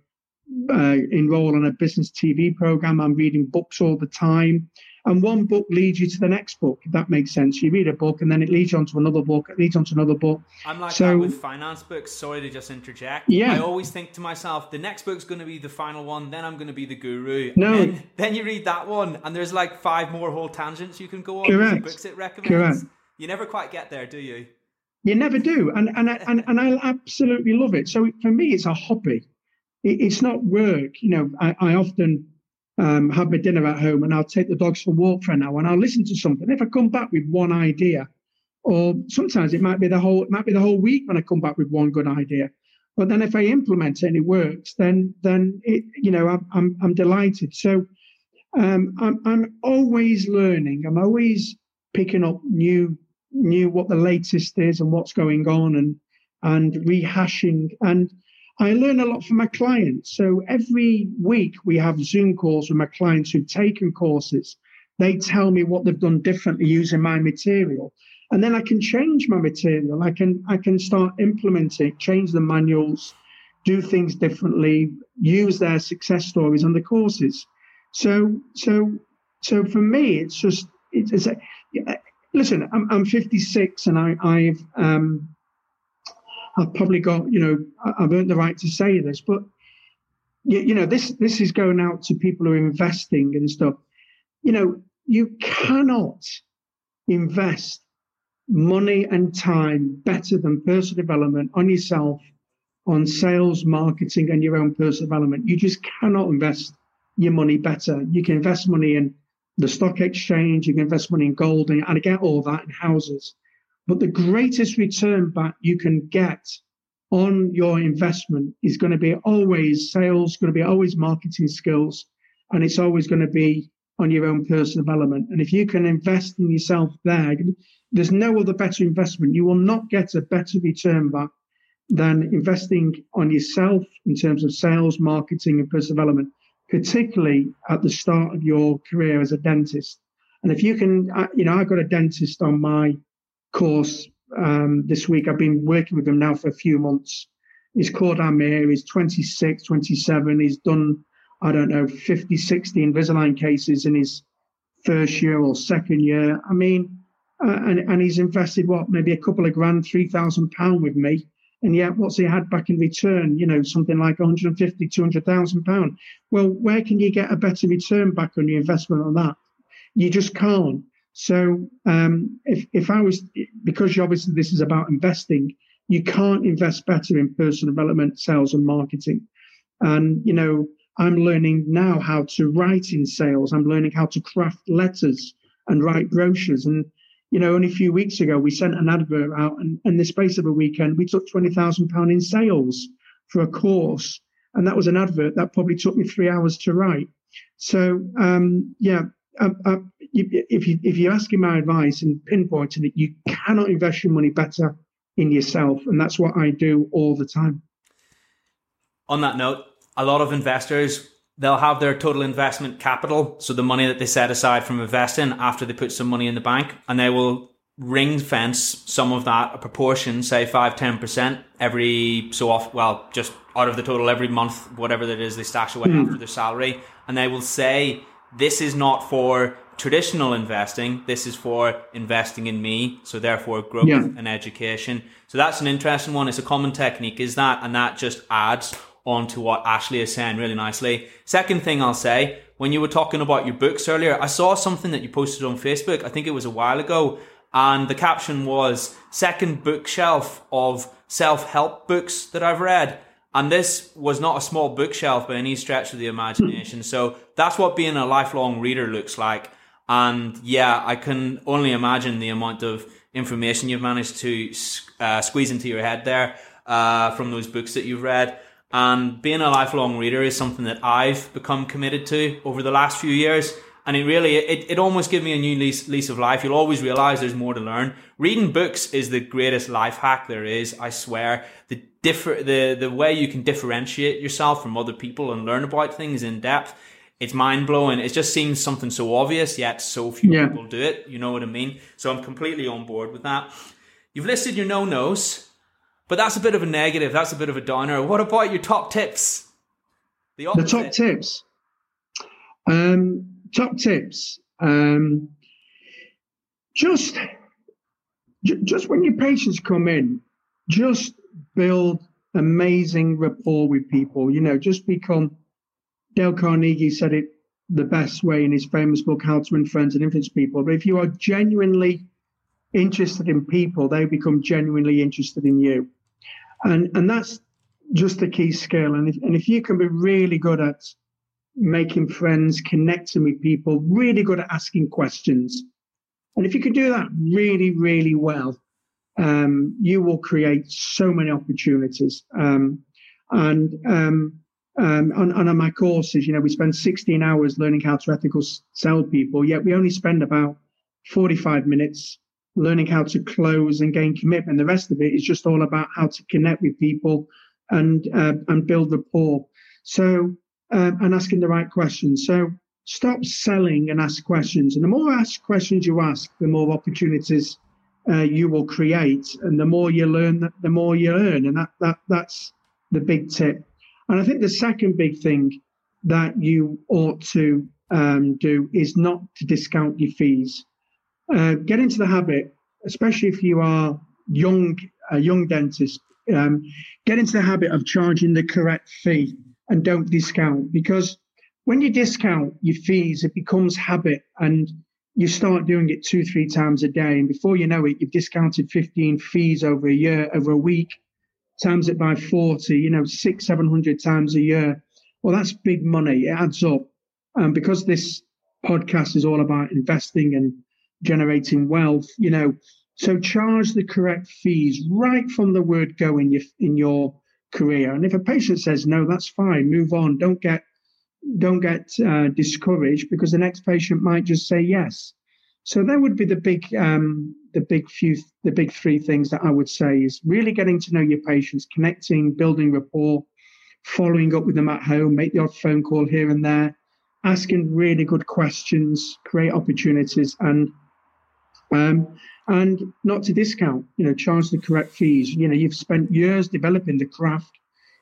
[0.70, 3.00] uh, enroll on a business TV program.
[3.00, 4.70] I'm reading books all the time.
[5.06, 7.62] And one book leads you to the next book, if that makes sense.
[7.62, 9.76] You read a book and then it leads you on to another book, it leads
[9.76, 10.42] on to another book.
[10.64, 12.12] I'm like so, that with finance books.
[12.12, 13.28] Sorry to just interject.
[13.28, 13.54] Yeah.
[13.54, 16.46] I always think to myself, the next book's going to be the final one, then
[16.46, 17.52] I'm going to be the guru.
[17.56, 17.78] No.
[17.78, 21.24] Then, then, you read that one and there's like five more whole tangents you can
[21.24, 21.50] go on.
[21.50, 21.84] Correct.
[21.84, 22.82] Books it recommends.
[22.82, 22.94] Correct.
[23.18, 24.46] You never quite get there, do you?
[25.04, 25.72] You never do.
[25.76, 27.90] And, and, and, and I absolutely love it.
[27.90, 29.28] So for me, it's a hobby.
[29.84, 31.02] It's not work.
[31.02, 32.28] You know, I, I often
[32.78, 35.32] um, have my dinner at home and I'll take the dogs for a walk for
[35.32, 36.50] an hour and I'll listen to something.
[36.50, 38.08] If I come back with one idea,
[38.64, 41.22] or sometimes it might be the whole it might be the whole week when I
[41.22, 42.50] come back with one good idea.
[42.96, 46.46] But then if I implement it and it works, then then it you know I'm
[46.54, 47.56] I'm, I'm delighted.
[47.56, 47.86] So
[48.58, 50.84] um, I'm I'm always learning.
[50.86, 51.56] I'm always
[51.94, 52.98] picking up new
[53.32, 55.96] new what the latest is and what's going on and
[56.44, 58.12] and rehashing and
[58.62, 60.16] I learn a lot from my clients.
[60.16, 64.56] So every week we have Zoom calls with my clients who've taken courses.
[65.00, 67.92] They tell me what they've done differently using my material.
[68.30, 70.04] And then I can change my material.
[70.04, 73.16] I can I can start implementing, change the manuals,
[73.66, 77.48] do things differently, use their success stories on the courses.
[77.94, 78.94] So so
[79.42, 81.36] so for me, it's just it's, it's a,
[82.36, 82.70] listen.
[82.72, 85.31] I'm, I'm 56 and I I've um,
[86.58, 87.58] I've probably got, you know,
[87.98, 89.44] I've earned the right to say this, but
[90.44, 93.76] you, know, this this is going out to people who are investing and stuff.
[94.42, 96.26] You know, you cannot
[97.08, 97.82] invest
[98.48, 102.22] money and time better than personal development on yourself,
[102.88, 105.48] on sales, marketing, and your own personal development.
[105.48, 106.74] You just cannot invest
[107.18, 108.04] your money better.
[108.10, 109.14] You can invest money in
[109.58, 112.70] the stock exchange, you can invest money in gold, and, and get all that in
[112.70, 113.36] houses.
[113.92, 116.48] But the greatest return back you can get
[117.10, 122.06] on your investment is going to be always sales, going to be always marketing skills,
[122.54, 125.28] and it's always going to be on your own personal development.
[125.30, 127.36] And if you can invest in yourself there,
[127.92, 129.36] there's no other better investment.
[129.36, 131.32] You will not get a better return back
[131.90, 136.30] than investing on yourself in terms of sales, marketing, and personal development,
[136.70, 140.00] particularly at the start of your career as a dentist.
[140.44, 142.94] And if you can, uh, you know, I've got a dentist on my
[143.52, 145.28] course um, this week.
[145.28, 147.28] I've been working with him now for a few months.
[147.74, 148.70] He's called Amir.
[148.70, 150.40] He's 26, 27.
[150.40, 151.04] He's done,
[151.42, 154.24] I don't know, 50, 60 Invisalign cases in his
[154.86, 156.42] first year or second year.
[156.50, 156.98] I mean,
[157.44, 161.26] uh, and, and he's invested what, maybe a couple of grand, £3,000 with me.
[161.64, 163.38] And yet, what's he had back in return?
[163.38, 166.00] You know, something like 150, 200,000 pounds.
[166.32, 169.36] Well, where can you get a better return back on your investment on that?
[169.94, 170.84] You just can't.
[171.14, 173.24] So um, if, if I was,
[173.64, 175.56] because obviously this is about investing,
[175.88, 179.28] you can't invest better in personal development, sales, and marketing.
[179.82, 183.52] And, you know, I'm learning now how to write in sales.
[183.52, 185.34] I'm learning how to craft letters
[185.68, 186.66] and write brochures.
[186.66, 186.86] And,
[187.32, 190.06] you know, only a few weeks ago, we sent an advert out, and in the
[190.06, 192.88] space of a weekend, we took £20,000 in sales
[193.28, 194.22] for a course.
[194.54, 197.08] And that was an advert that probably took me three hours to write.
[197.58, 199.04] So, um, yeah,
[199.40, 204.04] uh, uh, if you if you're asking my advice and pinpointing it, you cannot invest
[204.04, 204.76] your money better
[205.18, 207.62] in yourself, and that's what I do all the time.
[209.08, 209.66] On that note,
[209.98, 214.06] a lot of investors they'll have their total investment capital, so the money that they
[214.06, 217.52] set aside from investing after they put some money in the bank, and they will
[217.78, 223.34] ring fence some of that, a proportion, say 5 10% every so often, well, just
[223.56, 226.04] out of the total every month, whatever that is, they stash away mm.
[226.04, 226.80] after their salary.
[227.08, 228.04] And they will say,
[228.38, 231.04] this is not for traditional investing.
[231.08, 233.00] This is for investing in me.
[233.04, 233.98] So therefore growth yeah.
[233.98, 235.04] and education.
[235.28, 236.28] So that's an interesting one.
[236.28, 240.14] It's a common technique is that, and that just adds on to what Ashley is
[240.14, 241.08] saying really nicely.
[241.26, 244.92] Second thing I'll say, when you were talking about your books earlier, I saw something
[244.92, 246.04] that you posted on Facebook.
[246.04, 247.18] I think it was a while ago
[247.54, 253.00] and the caption was second bookshelf of self-help books that I've read.
[253.34, 256.84] And this was not a small bookshelf by any stretch of the imagination.
[256.84, 259.50] so that's what being a lifelong reader looks like.
[259.88, 264.54] And yeah, I can only imagine the amount of information you've managed to
[265.00, 268.40] uh, squeeze into your head there uh, from those books that you've read.
[268.72, 273.00] And being a lifelong reader is something that I've become committed to over the last
[273.00, 273.54] few years
[273.86, 276.54] and it really it, it almost gives me a new lease, lease of life you'll
[276.54, 280.78] always realize there's more to learn reading books is the greatest life hack there is
[280.80, 285.46] i swear the differ the the way you can differentiate yourself from other people and
[285.46, 286.76] learn about things in depth
[287.22, 288.00] it's mind blowing.
[288.00, 290.48] It just seems something so obvious, yet so few yeah.
[290.48, 291.08] people do it.
[291.08, 291.80] You know what I mean?
[291.96, 293.54] So I'm completely on board with that.
[294.16, 295.48] You've listed your no nos,
[296.08, 297.14] but that's a bit of a negative.
[297.14, 298.02] That's a bit of a downer.
[298.02, 299.48] What about your top tips?
[300.38, 301.44] The, the top tips.
[302.68, 304.40] Um, top tips.
[304.60, 305.30] Um,
[306.74, 307.20] just,
[308.44, 310.22] just when your patients come in,
[310.70, 311.14] just
[311.56, 314.32] build amazing rapport with people.
[314.32, 315.38] You know, just become.
[316.14, 317.26] Dale Carnegie said it
[317.70, 320.64] the best way in his famous book, How to Win Friends and Influence People.
[320.64, 322.06] But if you are genuinely
[322.74, 325.88] interested in people, they become genuinely interested in you,
[326.64, 327.40] and and that's
[327.94, 328.96] just the key skill.
[328.96, 330.82] And if, and if you can be really good at
[331.56, 335.64] making friends, connecting with people, really good at asking questions.
[336.36, 338.58] And if you can do that really, really well,
[339.18, 342.24] um, you will create so many opportunities.
[342.38, 342.80] Um,
[343.32, 344.40] and um,
[344.80, 348.42] um, on, on, my courses, you know, we spend 16 hours learning how to ethical
[348.74, 350.58] sell people, yet we only spend about
[351.08, 352.20] 45 minutes
[352.56, 354.58] learning how to close and gain commitment.
[354.58, 357.28] The rest of it is just all about how to connect with people
[357.70, 359.46] and uh, and build rapport.
[359.84, 360.36] So
[360.72, 362.26] um, and asking the right questions.
[362.26, 362.52] So
[362.86, 364.76] stop selling and ask questions.
[364.76, 367.58] And the more ask questions you ask, the more opportunities
[368.10, 371.46] uh, you will create, and the more you learn, the more you earn.
[371.46, 372.52] And that that that's
[372.92, 373.64] the big tip.
[374.10, 375.62] And I think the second big thing
[376.04, 380.66] that you ought to um, do is not to discount your fees.
[381.34, 382.54] Uh, get into the habit,
[382.86, 384.78] especially if you are young,
[385.12, 386.00] a young dentist.
[386.34, 386.64] Um,
[387.06, 389.36] get into the habit of charging the correct fee
[389.70, 391.18] and don't discount because
[391.66, 394.70] when you discount your fees, it becomes habit and
[395.16, 397.20] you start doing it two, three times a day.
[397.20, 400.94] And before you know it, you've discounted 15 fees over a year, over a week,
[401.62, 404.84] times it by 40, you know, six, 700 times a year.
[405.22, 406.22] Well, that's big money.
[406.22, 406.88] It adds up.
[407.36, 408.22] And because this
[408.66, 410.54] podcast is all about investing and
[411.04, 412.56] generating wealth, you know,
[412.96, 417.16] so charge the correct fees right from the word go in your, in your
[417.52, 417.94] career.
[417.94, 419.70] And if a patient says no, that's fine.
[419.70, 420.18] Move on.
[420.18, 420.64] Don't get
[421.38, 425.14] don't get uh, discouraged because the next patient might just say yes.
[425.64, 429.44] So that would be the big um, the big few the big three things that
[429.44, 433.24] I would say is really getting to know your patients, connecting, building rapport,
[433.84, 436.76] following up with them at home, make the odd phone call here and there,
[437.24, 440.70] asking really good questions, create opportunities, and
[441.72, 442.08] um,
[442.48, 445.30] and not to discount, you know, charge the correct fees.
[445.30, 447.52] You know, you've spent years developing the craft.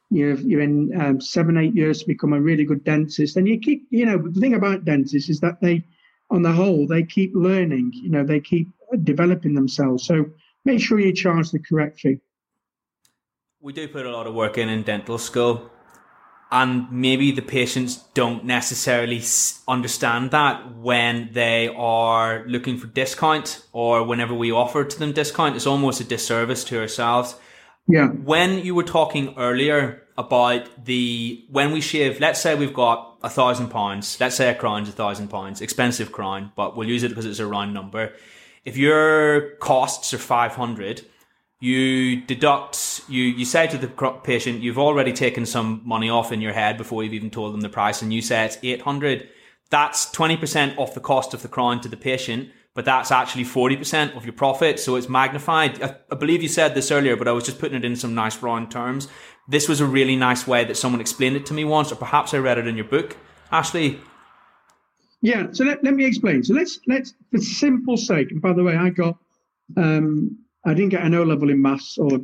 [0.09, 3.37] You've, you're in um, seven, eight years to become a really good dentist.
[3.37, 5.83] And you keep, you know, the thing about dentists is that they,
[6.31, 8.67] on the whole, they keep learning, you know, they keep
[9.03, 10.05] developing themselves.
[10.05, 10.25] So
[10.65, 12.19] make sure you charge the correct fee.
[13.61, 15.69] We do put a lot of work in in dental school
[16.51, 19.21] and maybe the patients don't necessarily
[19.67, 25.55] understand that when they are looking for discount or whenever we offer to them discount
[25.55, 27.35] it's almost a disservice to ourselves
[27.87, 28.07] yeah.
[28.07, 33.29] When you were talking earlier about the when we shave let's say we've got a
[33.29, 37.09] thousand pounds let's say a crown's a thousand pounds expensive crown but we'll use it
[37.09, 38.13] because it's a round number.
[38.65, 41.05] If your costs are 500
[41.61, 43.87] you deduct you you say to the
[44.23, 47.61] patient you've already taken some money off in your head before you've even told them
[47.61, 49.29] the price and you say it's 800
[49.69, 54.15] that's 20% off the cost of the crown to the patient but that's actually 40%
[54.15, 57.31] of your profit so it's magnified I, I believe you said this earlier but i
[57.31, 59.07] was just putting it in some nice round terms
[59.47, 62.33] this was a really nice way that someone explained it to me once or perhaps
[62.33, 63.17] i read it in your book
[63.51, 63.99] ashley
[65.21, 68.63] yeah so let, let me explain so let's let's for simple sake and by the
[68.63, 69.17] way i got
[69.77, 72.19] um, I didn't get an O level in maths, or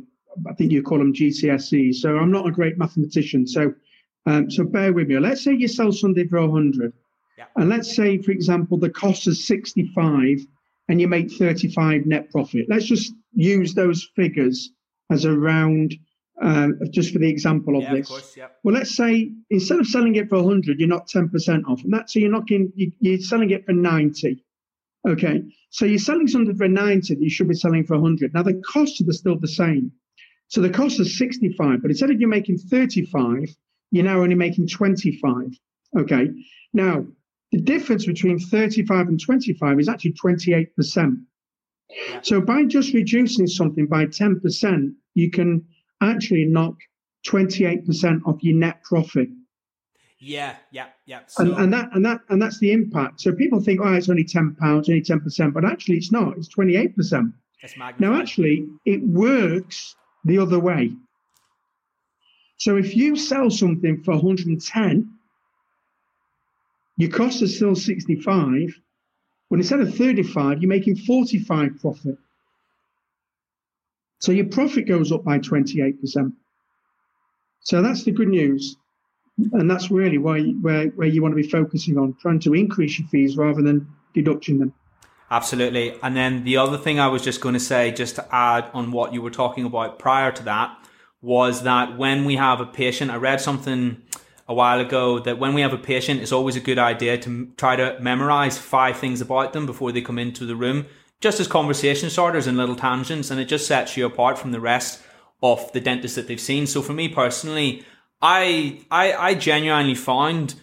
[0.48, 1.94] I think you call them GCSE.
[1.94, 3.46] So I'm not a great mathematician.
[3.46, 3.74] So,
[4.26, 5.18] um, so bear with me.
[5.18, 6.92] Let's say you sell something for 100,
[7.38, 7.44] yeah.
[7.56, 10.38] and let's say, for example, the cost is 65,
[10.88, 12.66] and you make 35 net profit.
[12.68, 14.70] Let's just use those figures
[15.10, 15.94] as a round,
[16.42, 18.06] uh, just for the example of yeah, this.
[18.06, 18.48] Of course, yeah.
[18.64, 22.12] Well, let's say instead of selling it for 100, you're not 10% off, and that's
[22.12, 24.42] so you're knocking, you, you're selling it for 90.
[25.08, 28.34] Okay, so you're selling something for 90 that you should be selling for 100.
[28.34, 29.92] Now the costs are still the same.
[30.48, 33.54] So the cost is 65, but instead of you making 35,
[33.90, 35.58] you're now only making 25.
[35.98, 36.28] Okay.
[36.72, 37.06] Now,
[37.52, 41.16] the difference between 35 and 25 is actually 28%.
[41.88, 42.20] Yeah.
[42.22, 45.64] So by just reducing something by 10%, you can
[46.00, 46.74] actually knock
[47.26, 49.28] 28% off your net profit.
[50.18, 51.20] Yeah, yeah, yeah.
[51.26, 53.20] So, and, and that and that and that's the impact.
[53.20, 56.38] So people think, oh, it's only ten pounds, only ten percent, but actually it's not.
[56.38, 57.34] It's twenty eight percent.
[57.98, 59.94] Now, actually, it works
[60.24, 60.92] the other way.
[62.58, 65.15] So if you sell something for 110,
[66.96, 68.80] your cost is still 65,
[69.50, 72.16] but instead of 35, you're making 45 profit.
[74.20, 76.32] So your profit goes up by 28%.
[77.60, 78.76] So that's the good news.
[79.52, 82.98] And that's really why where, where you want to be focusing on trying to increase
[82.98, 84.72] your fees rather than deducting them.
[85.30, 85.98] Absolutely.
[86.02, 88.92] And then the other thing I was just going to say, just to add on
[88.92, 90.78] what you were talking about prior to that,
[91.20, 94.00] was that when we have a patient, I read something
[94.48, 97.46] a while ago that when we have a patient, it's always a good idea to
[97.56, 100.86] try to memorize five things about them before they come into the room,
[101.20, 104.60] just as conversation starters and little tangents, and it just sets you apart from the
[104.60, 105.02] rest
[105.42, 106.66] of the dentist that they've seen.
[106.66, 107.84] So for me personally,
[108.22, 110.54] I I, I genuinely found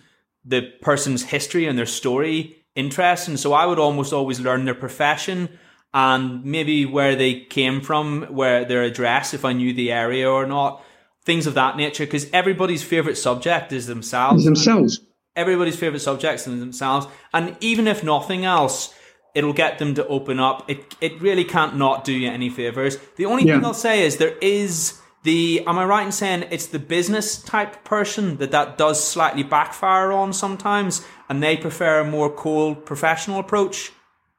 [0.46, 3.38] the person's history and their story interesting.
[3.38, 5.50] So I would almost always learn their profession
[5.94, 10.48] and maybe where they came from, where their address, if I knew the area or
[10.48, 10.84] not,
[11.26, 12.06] things of that nature.
[12.06, 14.46] Because everybody's favorite subject is themselves.
[14.46, 15.00] Themselves.
[15.36, 18.94] Everybody's favorite subjects is themselves, and even if nothing else,
[19.34, 20.70] it'll get them to open up.
[20.70, 22.98] It it really can't not do you any favors.
[23.16, 23.56] The only yeah.
[23.56, 27.42] thing I'll say is there is the am I right in saying it's the business
[27.42, 32.86] type person that that does slightly backfire on sometimes, and they prefer a more cold
[32.86, 33.92] professional approach?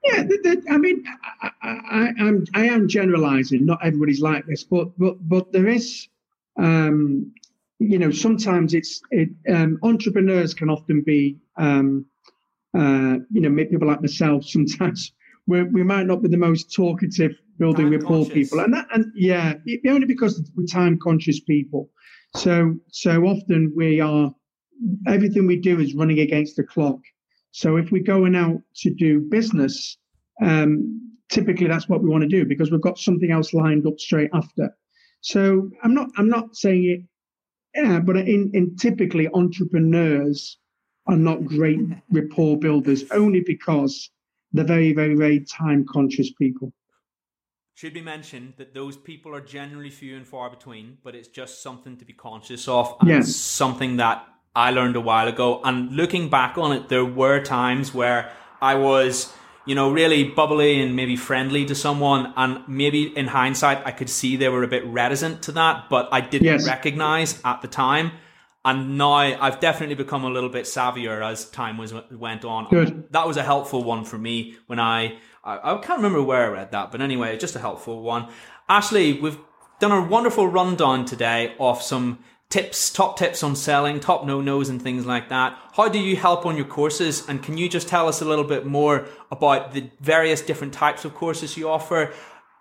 [0.05, 0.25] Yeah,
[0.71, 1.03] I mean,
[1.43, 3.65] I, I, I'm I am generalising.
[3.65, 6.09] Not everybody's like this, but but but there is,
[6.59, 7.33] um,
[7.79, 12.07] you know, sometimes it's it, um, entrepreneurs can often be, um,
[12.77, 14.45] uh, you know, people like myself.
[14.49, 15.13] Sometimes
[15.47, 18.35] we we might not be the most talkative building time rapport conscious.
[18.35, 19.55] people, and that and yeah,
[19.89, 21.91] only because we're time conscious people.
[22.37, 24.35] So so often we are
[25.07, 26.99] everything we do is running against the clock.
[27.53, 29.97] So if we're going out to do business,
[30.43, 33.99] um, typically that's what we want to do because we've got something else lined up
[33.99, 34.75] straight after.
[35.25, 36.85] So I'm not I'm not saying
[37.75, 40.59] it, yeah, but in, in typically entrepreneurs
[41.07, 44.11] are not great rapport builders only because
[44.53, 46.75] they're very very very time conscious people.
[47.73, 51.63] Should be mentioned that those people are generally few and far between, but it's just
[51.63, 53.35] something to be conscious of and yes.
[53.35, 55.63] something that I learned a while ago.
[55.65, 59.33] And looking back on it, there were times where I was,
[59.67, 62.33] you know, really bubbly and maybe friendly to someone.
[62.37, 66.09] And maybe in hindsight, I could see they were a bit reticent to that, but
[66.13, 66.67] I didn't yes.
[66.67, 68.13] recognize at the time.
[68.67, 72.69] And now I've definitely become a little bit savvier as time was went on.
[72.71, 73.13] Good.
[73.13, 76.49] That was a helpful one for me when I, I, I can't remember where I
[76.49, 78.29] read that, but anyway, just a helpful one.
[78.67, 79.39] Ashley, we've
[79.81, 84.69] done a wonderful rundown today of some tips, top tips on selling, top no nos,
[84.69, 85.59] and things like that.
[85.73, 87.29] How do you help on your courses?
[87.29, 91.05] And can you just tell us a little bit more about the various different types
[91.05, 92.13] of courses you offer?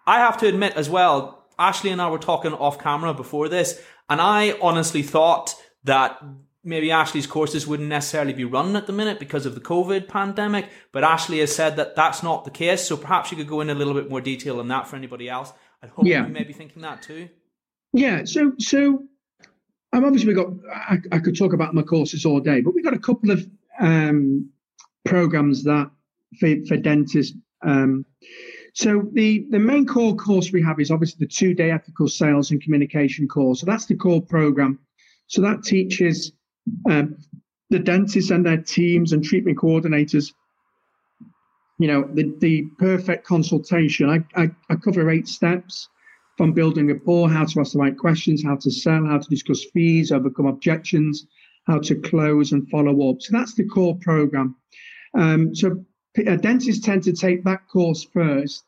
[0.07, 3.81] I have to admit as well, Ashley and I were talking off camera before this,
[4.09, 6.21] and I honestly thought that
[6.63, 10.69] maybe Ashley's courses wouldn't necessarily be run at the minute because of the COVID pandemic,
[10.91, 12.87] but Ashley has said that that's not the case.
[12.87, 15.29] So perhaps you could go in a little bit more detail on that for anybody
[15.29, 15.51] else.
[15.81, 16.25] I hope yeah.
[16.25, 17.29] you may be thinking that too.
[17.91, 18.23] Yeah.
[18.23, 19.03] So, so
[19.93, 20.47] I've obviously got.
[20.73, 23.47] I, I, could talk about my courses all day, but we've got a couple of
[23.79, 24.49] um,
[25.05, 25.91] programs that
[26.39, 27.37] for, for dentists.
[27.61, 28.03] Um,
[28.73, 32.49] so the the main core course we have is obviously the two day ethical sales
[32.49, 33.59] and communication course.
[33.59, 34.79] So that's the core program.
[35.27, 36.31] So that teaches
[36.89, 37.17] um,
[37.69, 40.33] the dentists and their teams and treatment coordinators.
[41.77, 44.09] You know the the perfect consultation.
[44.09, 45.87] I I, I cover eight steps
[46.37, 49.63] from building rapport, how to ask the right questions, how to sell, how to discuss
[49.73, 51.27] fees, overcome objections,
[51.65, 53.21] how to close and follow up.
[53.21, 54.55] So that's the core program.
[55.13, 55.83] Um, so
[56.27, 58.63] uh, dentists tend to take that course first.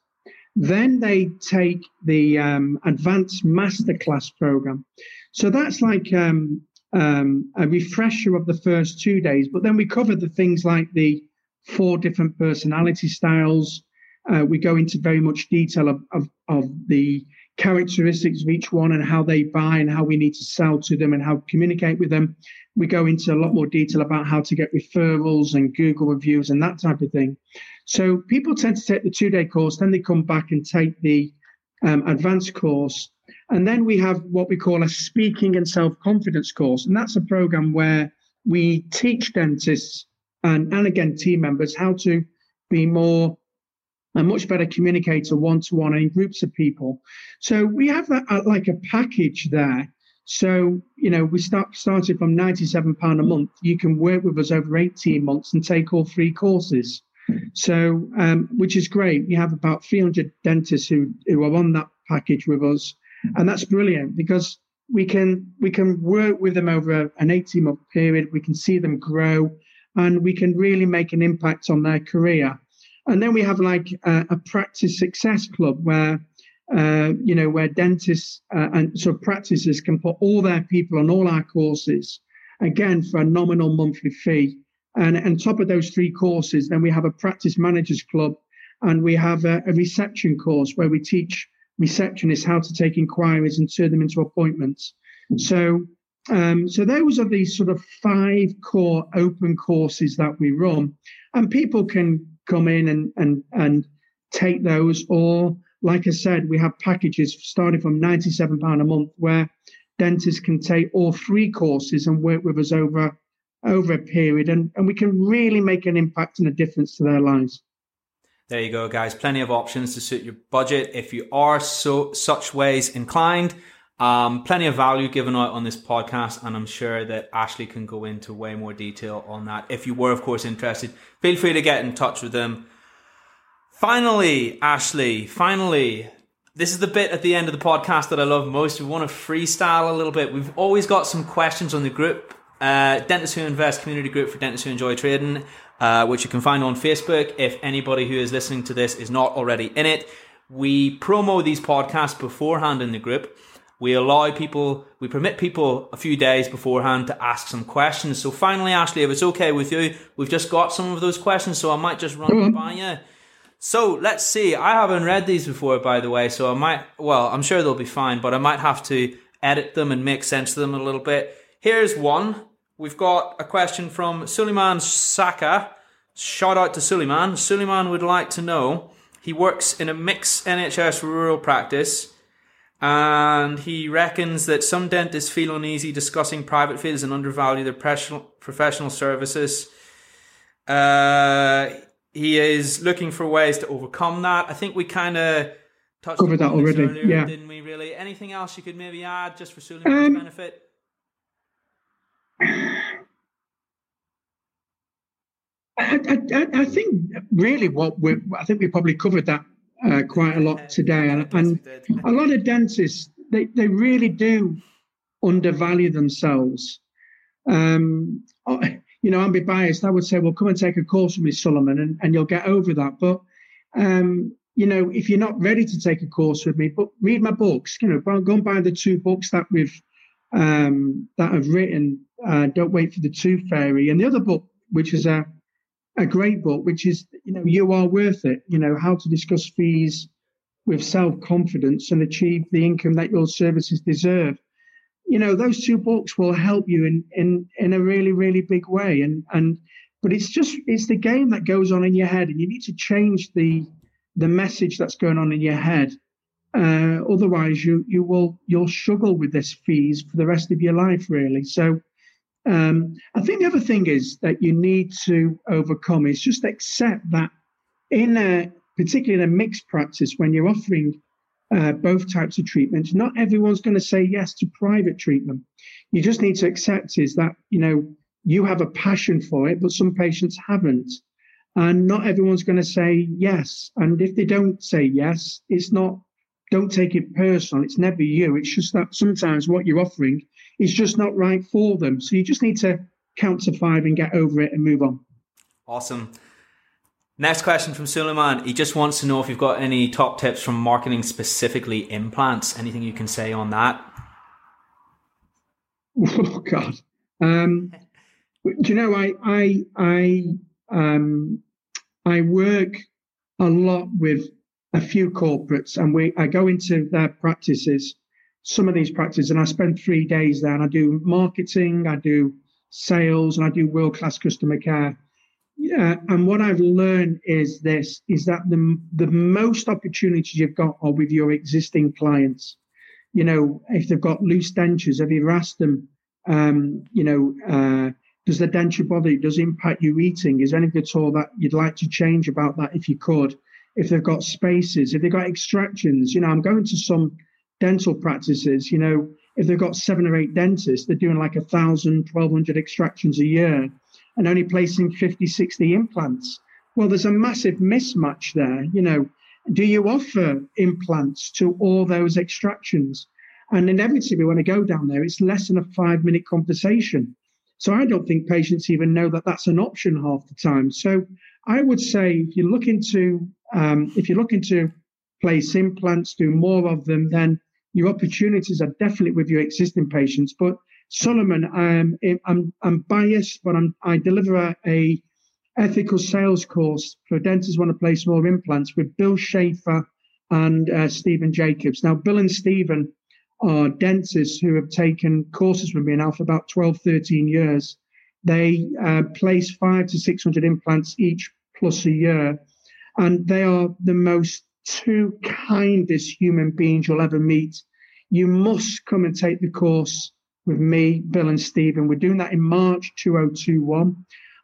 [0.56, 4.86] Then they take the um, advanced masterclass program.
[5.32, 6.62] So that's like um,
[6.94, 10.88] um, a refresher of the first two days, but then we cover the things like
[10.94, 11.22] the
[11.66, 13.84] four different personality styles.
[14.32, 17.26] Uh, we go into very much detail of, of, of the
[17.58, 20.98] characteristics of each one and how they buy and how we need to sell to
[20.98, 22.36] them and how communicate with them.
[22.76, 26.50] We go into a lot more detail about how to get referrals and Google reviews
[26.50, 27.38] and that type of thing.
[27.86, 31.00] So people tend to take the two day course, then they come back and take
[31.02, 31.32] the
[31.86, 33.12] um, advanced course.
[33.50, 36.86] And then we have what we call a speaking and self confidence course.
[36.86, 38.12] And that's a program where
[38.46, 40.08] we teach dentists
[40.46, 42.24] and, and again, team members how to
[42.70, 43.38] be more
[44.16, 47.02] a much better communicator one to one in groups of people.
[47.40, 49.92] So we have that like a package there.
[50.26, 53.52] So, you know, we start started from £97 a month.
[53.62, 57.04] You can work with us over 18 months and take all three courses.
[57.54, 59.28] So, um, which is great.
[59.28, 62.96] We have about 300 dentists who, who are on that package with us.
[63.36, 64.60] And that's brilliant because
[64.92, 68.28] we can we can work with them over an 18 month period.
[68.32, 69.52] We can see them grow
[69.96, 72.60] and we can really make an impact on their career.
[73.08, 76.20] And then we have like a, a practice success club where,
[76.76, 81.10] uh, you know, where dentists uh, and so practices can put all their people on
[81.10, 82.20] all our courses,
[82.62, 84.58] again, for a nominal monthly fee.
[84.98, 88.34] And on top of those three courses, then we have a practice managers club
[88.82, 91.48] and we have a, a reception course where we teach
[91.82, 94.94] receptionists how to take inquiries and turn them into appointments.
[95.38, 95.86] So,
[96.30, 100.94] um, so those are the sort of five core open courses that we run,
[101.34, 103.88] and people can come in and and and
[104.32, 105.06] take those.
[105.10, 109.50] Or, like I said, we have packages starting from ninety seven pound a month where
[109.98, 113.18] dentists can take all three courses and work with us over
[113.66, 117.04] over a period, and and we can really make an impact and a difference to
[117.04, 117.62] their lives.
[118.48, 119.16] There you go, guys.
[119.16, 123.56] Plenty of options to suit your budget if you are so such ways inclined.
[123.98, 127.86] Um, plenty of value given out on this podcast, and I'm sure that Ashley can
[127.86, 129.66] go into way more detail on that.
[129.70, 130.92] If you were, of course, interested,
[131.22, 132.68] feel free to get in touch with them.
[133.72, 136.10] Finally, Ashley, finally,
[136.56, 138.82] this is the bit at the end of the podcast that I love most.
[138.82, 140.34] We want to freestyle a little bit.
[140.34, 144.38] We've always got some questions on the group, uh, Dentists Who Invest community group for
[144.38, 145.44] dentists who enjoy trading,
[145.80, 147.34] uh, which you can find on Facebook.
[147.38, 150.08] If anybody who is listening to this is not already in it,
[150.50, 153.38] we promo these podcasts beforehand in the group
[153.80, 158.22] we allow people, we permit people a few days beforehand to ask some questions.
[158.22, 161.58] So finally, Ashley, if it's okay with you, we've just got some of those questions,
[161.58, 162.98] so I might just run them by you.
[163.60, 164.56] So let's see.
[164.56, 167.76] I haven't read these before, by the way, so I might, well, I'm sure they'll
[167.76, 170.84] be fine, but I might have to edit them and make sense of them a
[170.84, 171.36] little bit.
[171.60, 172.36] Here's one.
[172.78, 175.72] We've got a question from Suleiman Saka.
[176.14, 177.38] Shout out to Suleiman.
[177.38, 182.14] Suleiman would like to know he works in a mixed NHS rural practice
[182.82, 188.20] and he reckons that some dentists feel uneasy discussing private fields and undervalue their professional
[188.40, 189.68] professional services.
[190.68, 191.70] Uh,
[192.14, 194.50] he is looking for ways to overcome that.
[194.50, 195.52] I think we kind of
[196.02, 197.26] touched covered that already, earlier, yeah.
[197.26, 197.62] didn't we?
[197.62, 197.96] Really?
[197.96, 200.62] Anything else you could maybe add just for Suleiman's um, benefit?
[205.78, 206.00] I,
[206.34, 206.96] I, I, think
[207.32, 209.44] really what we I think we probably covered that
[209.84, 211.60] uh, quite a lot today, and, and
[212.06, 214.58] a lot of dentists they they really do
[215.24, 216.80] undervalue themselves.
[217.50, 218.24] Um,
[219.02, 219.84] you know, I'm be biased.
[219.84, 222.26] I would say, well, come and take a course with me, Solomon, and, and you'll
[222.26, 223.00] get over that.
[223.00, 223.22] But
[223.78, 227.22] um, you know, if you're not ready to take a course with me, but read
[227.22, 227.78] my books.
[227.82, 229.80] You know, go and buy the two books that we've
[230.34, 232.06] um, that I've written.
[232.26, 235.26] Uh, Don't wait for the tooth fairy, and the other book, which is a
[235.98, 238.42] a great book, which is, you know, you are worth it.
[238.48, 240.10] You know, how to discuss fees
[240.66, 244.38] with self confidence and achieve the income that your services deserve.
[245.08, 248.68] You know, those two books will help you in in in a really really big
[248.68, 249.02] way.
[249.02, 249.58] And and
[250.02, 252.64] but it's just it's the game that goes on in your head, and you need
[252.64, 253.66] to change the
[254.16, 255.92] the message that's going on in your head.
[256.54, 260.74] Uh, otherwise, you you will you'll struggle with this fees for the rest of your
[260.74, 261.44] life, really.
[261.44, 261.80] So
[262.46, 267.10] um, I think the other thing is that you need to overcome is just accept
[267.12, 267.32] that
[267.90, 271.02] in a particularly in a mixed practice when you're offering
[271.56, 275.42] uh, both types of treatment, not everyone's going to say yes to private treatment.
[275.92, 279.62] You just need to accept is that you know you have a passion for it,
[279.62, 280.92] but some patients haven't,
[281.56, 283.72] and not everyone's going to say yes.
[283.76, 286.00] And if they don't say yes, it's not.
[286.52, 287.64] Don't take it personal.
[287.64, 288.36] It's never you.
[288.36, 290.22] It's just that sometimes what you're offering
[290.60, 292.02] is just not right for them.
[292.02, 292.80] So you just need to
[293.18, 295.00] count to five and get over it and move on.
[295.68, 296.12] Awesome.
[297.18, 298.44] Next question from Suleiman.
[298.44, 302.60] He just wants to know if you've got any top tips from marketing specifically implants.
[302.60, 303.82] Anything you can say on that?
[305.98, 306.76] Oh God.
[307.22, 307.72] Um,
[308.44, 310.24] do you know I I I
[310.70, 311.42] um,
[312.06, 312.78] I work
[313.40, 314.28] a lot with
[314.74, 317.96] a few corporates, and we I go into their practices,
[318.46, 321.96] some of these practices, and I spend three days there, and I do marketing, I
[321.96, 322.36] do
[322.70, 325.00] sales, and I do world class customer care.
[325.58, 330.78] Yeah, and what I've learned is this: is that the the most opportunities you've got
[330.84, 332.58] are with your existing clients.
[333.14, 335.88] You know, if they've got loose dentures, have you ever asked them?
[336.28, 337.92] Um, you know, uh,
[338.28, 339.16] does the denture bother?
[339.16, 340.42] Does it impact your eating?
[340.42, 343.36] Is anything at all that you'd like to change about that if you could?
[343.76, 347.18] If they've got spaces, if they've got extractions, you know, I'm going to some
[347.60, 351.42] dental practices, you know, if they've got seven or eight dentists, they're doing like a
[351.42, 353.70] thousand, twelve hundred extractions a year
[354.18, 356.40] and only placing 50, 60 implants.
[356.76, 358.64] Well, there's a massive mismatch there.
[358.64, 359.10] You know,
[359.52, 363.08] do you offer implants to all those extractions?
[363.52, 367.16] And inevitably, when I go down there, it's less than a five minute conversation.
[367.58, 370.72] So I don't think patients even know that that's an option half the time.
[370.72, 371.06] So
[371.48, 374.72] I would say if you look into um, if you look looking to
[375.22, 377.40] place implants, do more of them, then
[377.74, 380.34] your opportunities are definitely with your existing patients.
[380.38, 380.58] But
[380.90, 385.02] Solomon, um, I'm I'm biased, but I'm, I deliver a, a
[385.58, 389.88] ethical sales course for dentists want to place more implants with Bill Schaefer
[390.30, 391.84] and uh, Stephen Jacobs.
[391.84, 392.92] Now, Bill and Stephen
[393.42, 397.78] are dentists who have taken courses with me now for about 12, 13 years.
[398.24, 402.40] They uh, place five to 600 implants each plus a year.
[402.98, 407.56] And they are the most two kindest human beings you'll ever meet.
[408.10, 410.12] You must come and take the course
[410.46, 411.88] with me, Bill, and Stephen.
[411.88, 413.96] We're doing that in March 2021.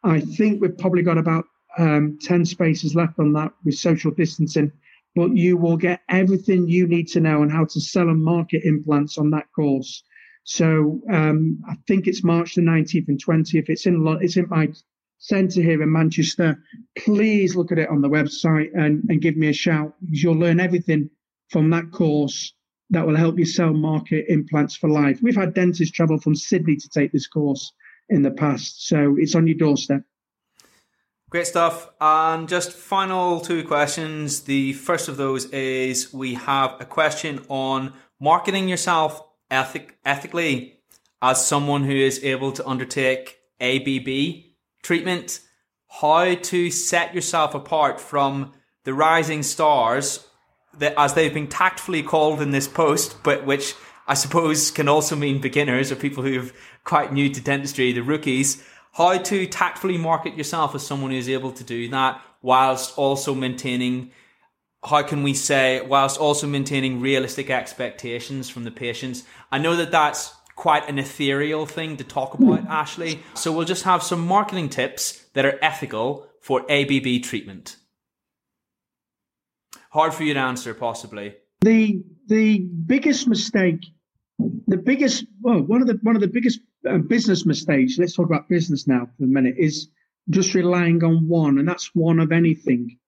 [0.04, 1.44] I think we've probably got about
[1.78, 4.72] um, 10 spaces left on that with social distancing
[5.14, 8.62] but you will get everything you need to know on how to sell and market
[8.64, 10.02] implants on that course.
[10.44, 13.68] So um, I think it's March the 19th and 20th.
[13.68, 14.68] It's in it's in my
[15.22, 16.60] centre here in Manchester.
[16.98, 20.34] Please look at it on the website and, and give me a shout because you'll
[20.34, 21.08] learn everything
[21.48, 22.52] from that course
[22.90, 25.20] that will help you sell market implants for life.
[25.22, 27.72] We've had dentists travel from Sydney to take this course
[28.08, 30.02] in the past, so it's on your doorstep.
[31.30, 31.88] Great stuff.
[32.00, 34.40] And just final two questions.
[34.40, 40.80] The first of those is we have a question on marketing yourself ethic- ethically
[41.22, 44.51] as someone who is able to undertake ABB
[44.82, 45.40] treatment,
[46.00, 48.52] how to set yourself apart from
[48.84, 50.26] the rising stars
[50.78, 53.74] that as they've been tactfully called in this post, but which
[54.06, 56.50] I suppose can also mean beginners or people who are
[56.84, 61.52] quite new to dentistry, the rookies how to tactfully market yourself as someone who's able
[61.52, 64.12] to do that whilst also maintaining
[64.84, 69.22] how can we say whilst also maintaining realistic expectations from the patients.
[69.50, 73.20] I know that that's quite an ethereal thing to talk about ashley.
[73.34, 77.76] So we'll just have some marketing tips that are ethical for abb treatment.
[79.90, 81.34] Hard for you to answer possibly.
[81.60, 83.84] The the biggest mistake
[84.66, 88.26] the biggest well one of the one of the biggest uh, business mistakes, let's talk
[88.26, 89.88] about business now for a minute, is
[90.30, 92.98] just relying on one, and that's one of anything.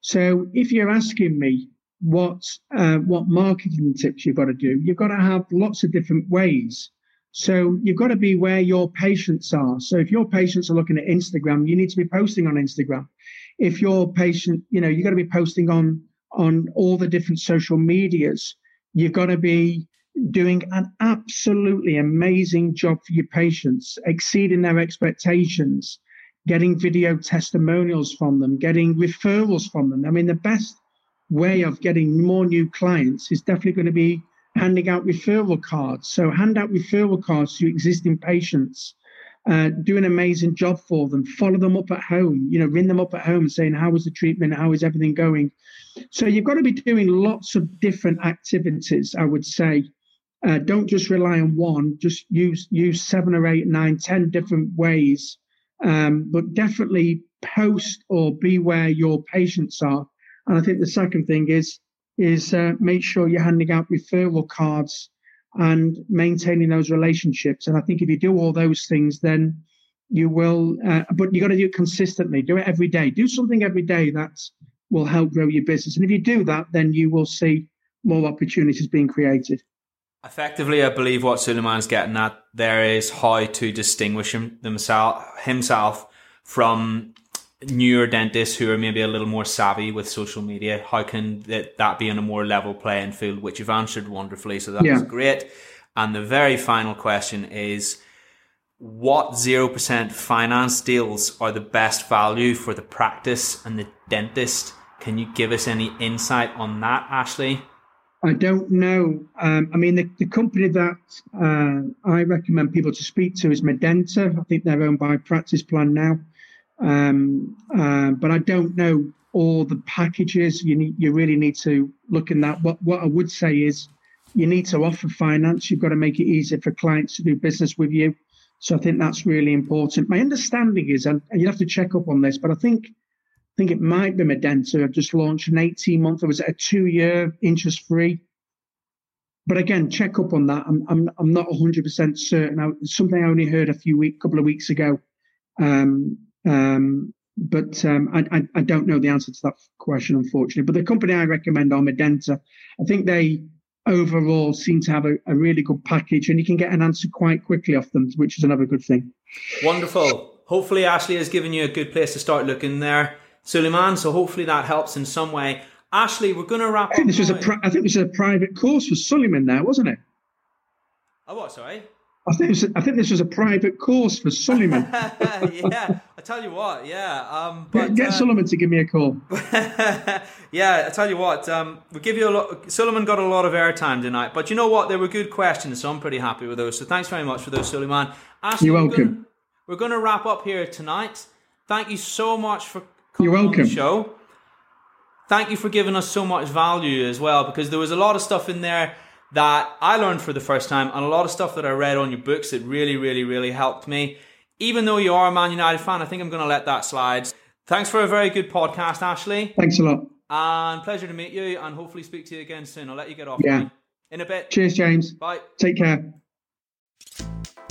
[0.00, 1.68] So if you're asking me
[2.02, 2.42] what
[2.76, 6.28] uh, what marketing tips you've got to do, you've got to have lots of different
[6.28, 6.90] ways.
[7.30, 9.80] So you've got to be where your patients are.
[9.80, 13.06] So if your patients are looking at Instagram, you need to be posting on Instagram.
[13.58, 17.38] If your patient, you know, you've got to be posting on on all the different
[17.38, 18.56] social medias.
[18.94, 19.86] You've got to be
[20.30, 25.98] doing an absolutely amazing job for your patients, exceeding their expectations,
[26.46, 30.04] getting video testimonials from them, getting referrals from them.
[30.06, 30.76] I mean, the best
[31.32, 34.22] way of getting more new clients is definitely going to be
[34.54, 36.08] handing out referral cards.
[36.08, 38.94] So, hand out referral cards to existing patients.
[39.48, 41.24] Uh, do an amazing job for them.
[41.24, 42.46] Follow them up at home.
[42.48, 45.14] You know, ring them up at home, saying how was the treatment, how is everything
[45.14, 45.50] going.
[46.10, 49.16] So you've got to be doing lots of different activities.
[49.18, 49.90] I would say
[50.46, 51.98] uh, don't just rely on one.
[51.98, 55.38] Just use use seven or eight, nine, ten different ways.
[55.82, 60.06] Um, but definitely post or be where your patients are.
[60.46, 61.78] And I think the second thing is
[62.18, 65.08] is uh, make sure you're handing out referral cards
[65.54, 67.66] and maintaining those relationships.
[67.66, 69.62] And I think if you do all those things, then
[70.10, 70.76] you will.
[70.86, 72.42] Uh, but you got to do it consistently.
[72.42, 73.10] Do it every day.
[73.10, 74.38] Do something every day that
[74.90, 75.96] will help grow your business.
[75.96, 77.66] And if you do that, then you will see
[78.04, 79.62] more opportunities being created.
[80.24, 86.06] Effectively, I believe what Suleiman's getting at there is how to distinguish him, himself, himself
[86.44, 87.14] from
[87.68, 90.84] newer dentists who are maybe a little more savvy with social media?
[90.86, 93.40] How can that, that be in a more level playing field?
[93.40, 95.02] Which you've answered wonderfully, so that's Yeah.
[95.02, 95.46] great.
[95.96, 97.98] And the very final question is
[98.78, 104.74] what 0% finance deals are the best value for the practice and the dentist?
[105.00, 107.62] Can you give us any insight on that, Ashley?
[108.24, 109.24] I don't know.
[109.40, 110.96] Um, I mean, the, the company that
[111.34, 114.38] uh, I recommend people to speak to is Medenta.
[114.38, 116.20] I think they're owned by Practice Plan now.
[116.78, 120.62] Um, uh, but I don't know all the packages.
[120.62, 122.62] You need, you really need to look in that.
[122.62, 123.88] What what I would say is,
[124.34, 125.70] you need to offer finance.
[125.70, 128.14] You've got to make it easier for clients to do business with you.
[128.58, 130.08] So I think that's really important.
[130.08, 133.54] My understanding is, and you'd have to check up on this, but I think I
[133.56, 134.82] think it might be Medenta.
[134.82, 138.20] I've just launched an 18 month, or was it a two year interest free?
[139.46, 140.64] But again, check up on that.
[140.66, 142.60] I'm I'm I'm not 100 percent certain.
[142.60, 145.00] I, something I only heard a few week, couple of weeks ago.
[145.60, 150.62] Um, um, but um, I, I I don't know the answer to that question, unfortunately.
[150.62, 152.40] But the company I recommend are Medenta.
[152.80, 153.42] I think they
[153.86, 157.08] overall seem to have a, a really good package, and you can get an answer
[157.12, 159.12] quite quickly off them, which is another good thing.
[159.62, 160.40] Wonderful.
[160.46, 163.96] Hopefully, Ashley has given you a good place to start looking there, Suleiman.
[163.96, 165.62] So hopefully that helps in some way.
[165.92, 168.04] Ashley, we're going to wrap I think this was a pri- I think this was
[168.04, 169.98] a private course for Suleiman there, wasn't it?
[171.28, 171.52] oh, what?
[171.52, 171.82] Sorry.
[172.24, 174.82] I think this, I think this was a private course for Suleiman.
[174.92, 176.86] yeah, I tell you what.
[176.86, 177.28] Yeah.
[177.28, 179.16] Um, but Get, uh, Suleiman to give me a call.
[180.52, 182.70] yeah, I tell you what, um, we give you a lot.
[182.70, 184.88] Suleiman got a lot of airtime tonight, but you know what?
[184.88, 186.78] They were good questions, so I'm pretty happy with those.
[186.78, 188.12] So thanks very much for those, Suleiman.
[188.40, 189.26] Ashley, You're welcome.
[189.66, 191.26] We're going to wrap up here tonight.
[191.66, 192.82] Thank you so much for
[193.14, 193.66] coming You're on the welcome.
[193.66, 194.14] show.
[195.28, 198.14] Thank you for giving us so much value as well, because there was a lot
[198.14, 198.94] of stuff in there
[199.32, 201.96] that I learned for the first time, and a lot of stuff that I read
[201.96, 204.18] on your books that really, really, really helped me.
[204.58, 206.84] Even though you are a Man United fan, I think I'm going to let that
[206.84, 207.28] slide.
[207.66, 209.54] Thanks for a very good podcast, Ashley.
[209.56, 210.06] Thanks a lot.
[210.30, 212.88] And pleasure to meet you and hopefully speak to you again soon.
[212.88, 213.40] I'll let you get off.
[213.42, 213.58] Yeah.
[213.60, 213.70] mate.
[214.10, 214.50] In a bit.
[214.50, 215.12] Cheers, James.
[215.12, 215.40] Bye.
[215.58, 216.12] Take care.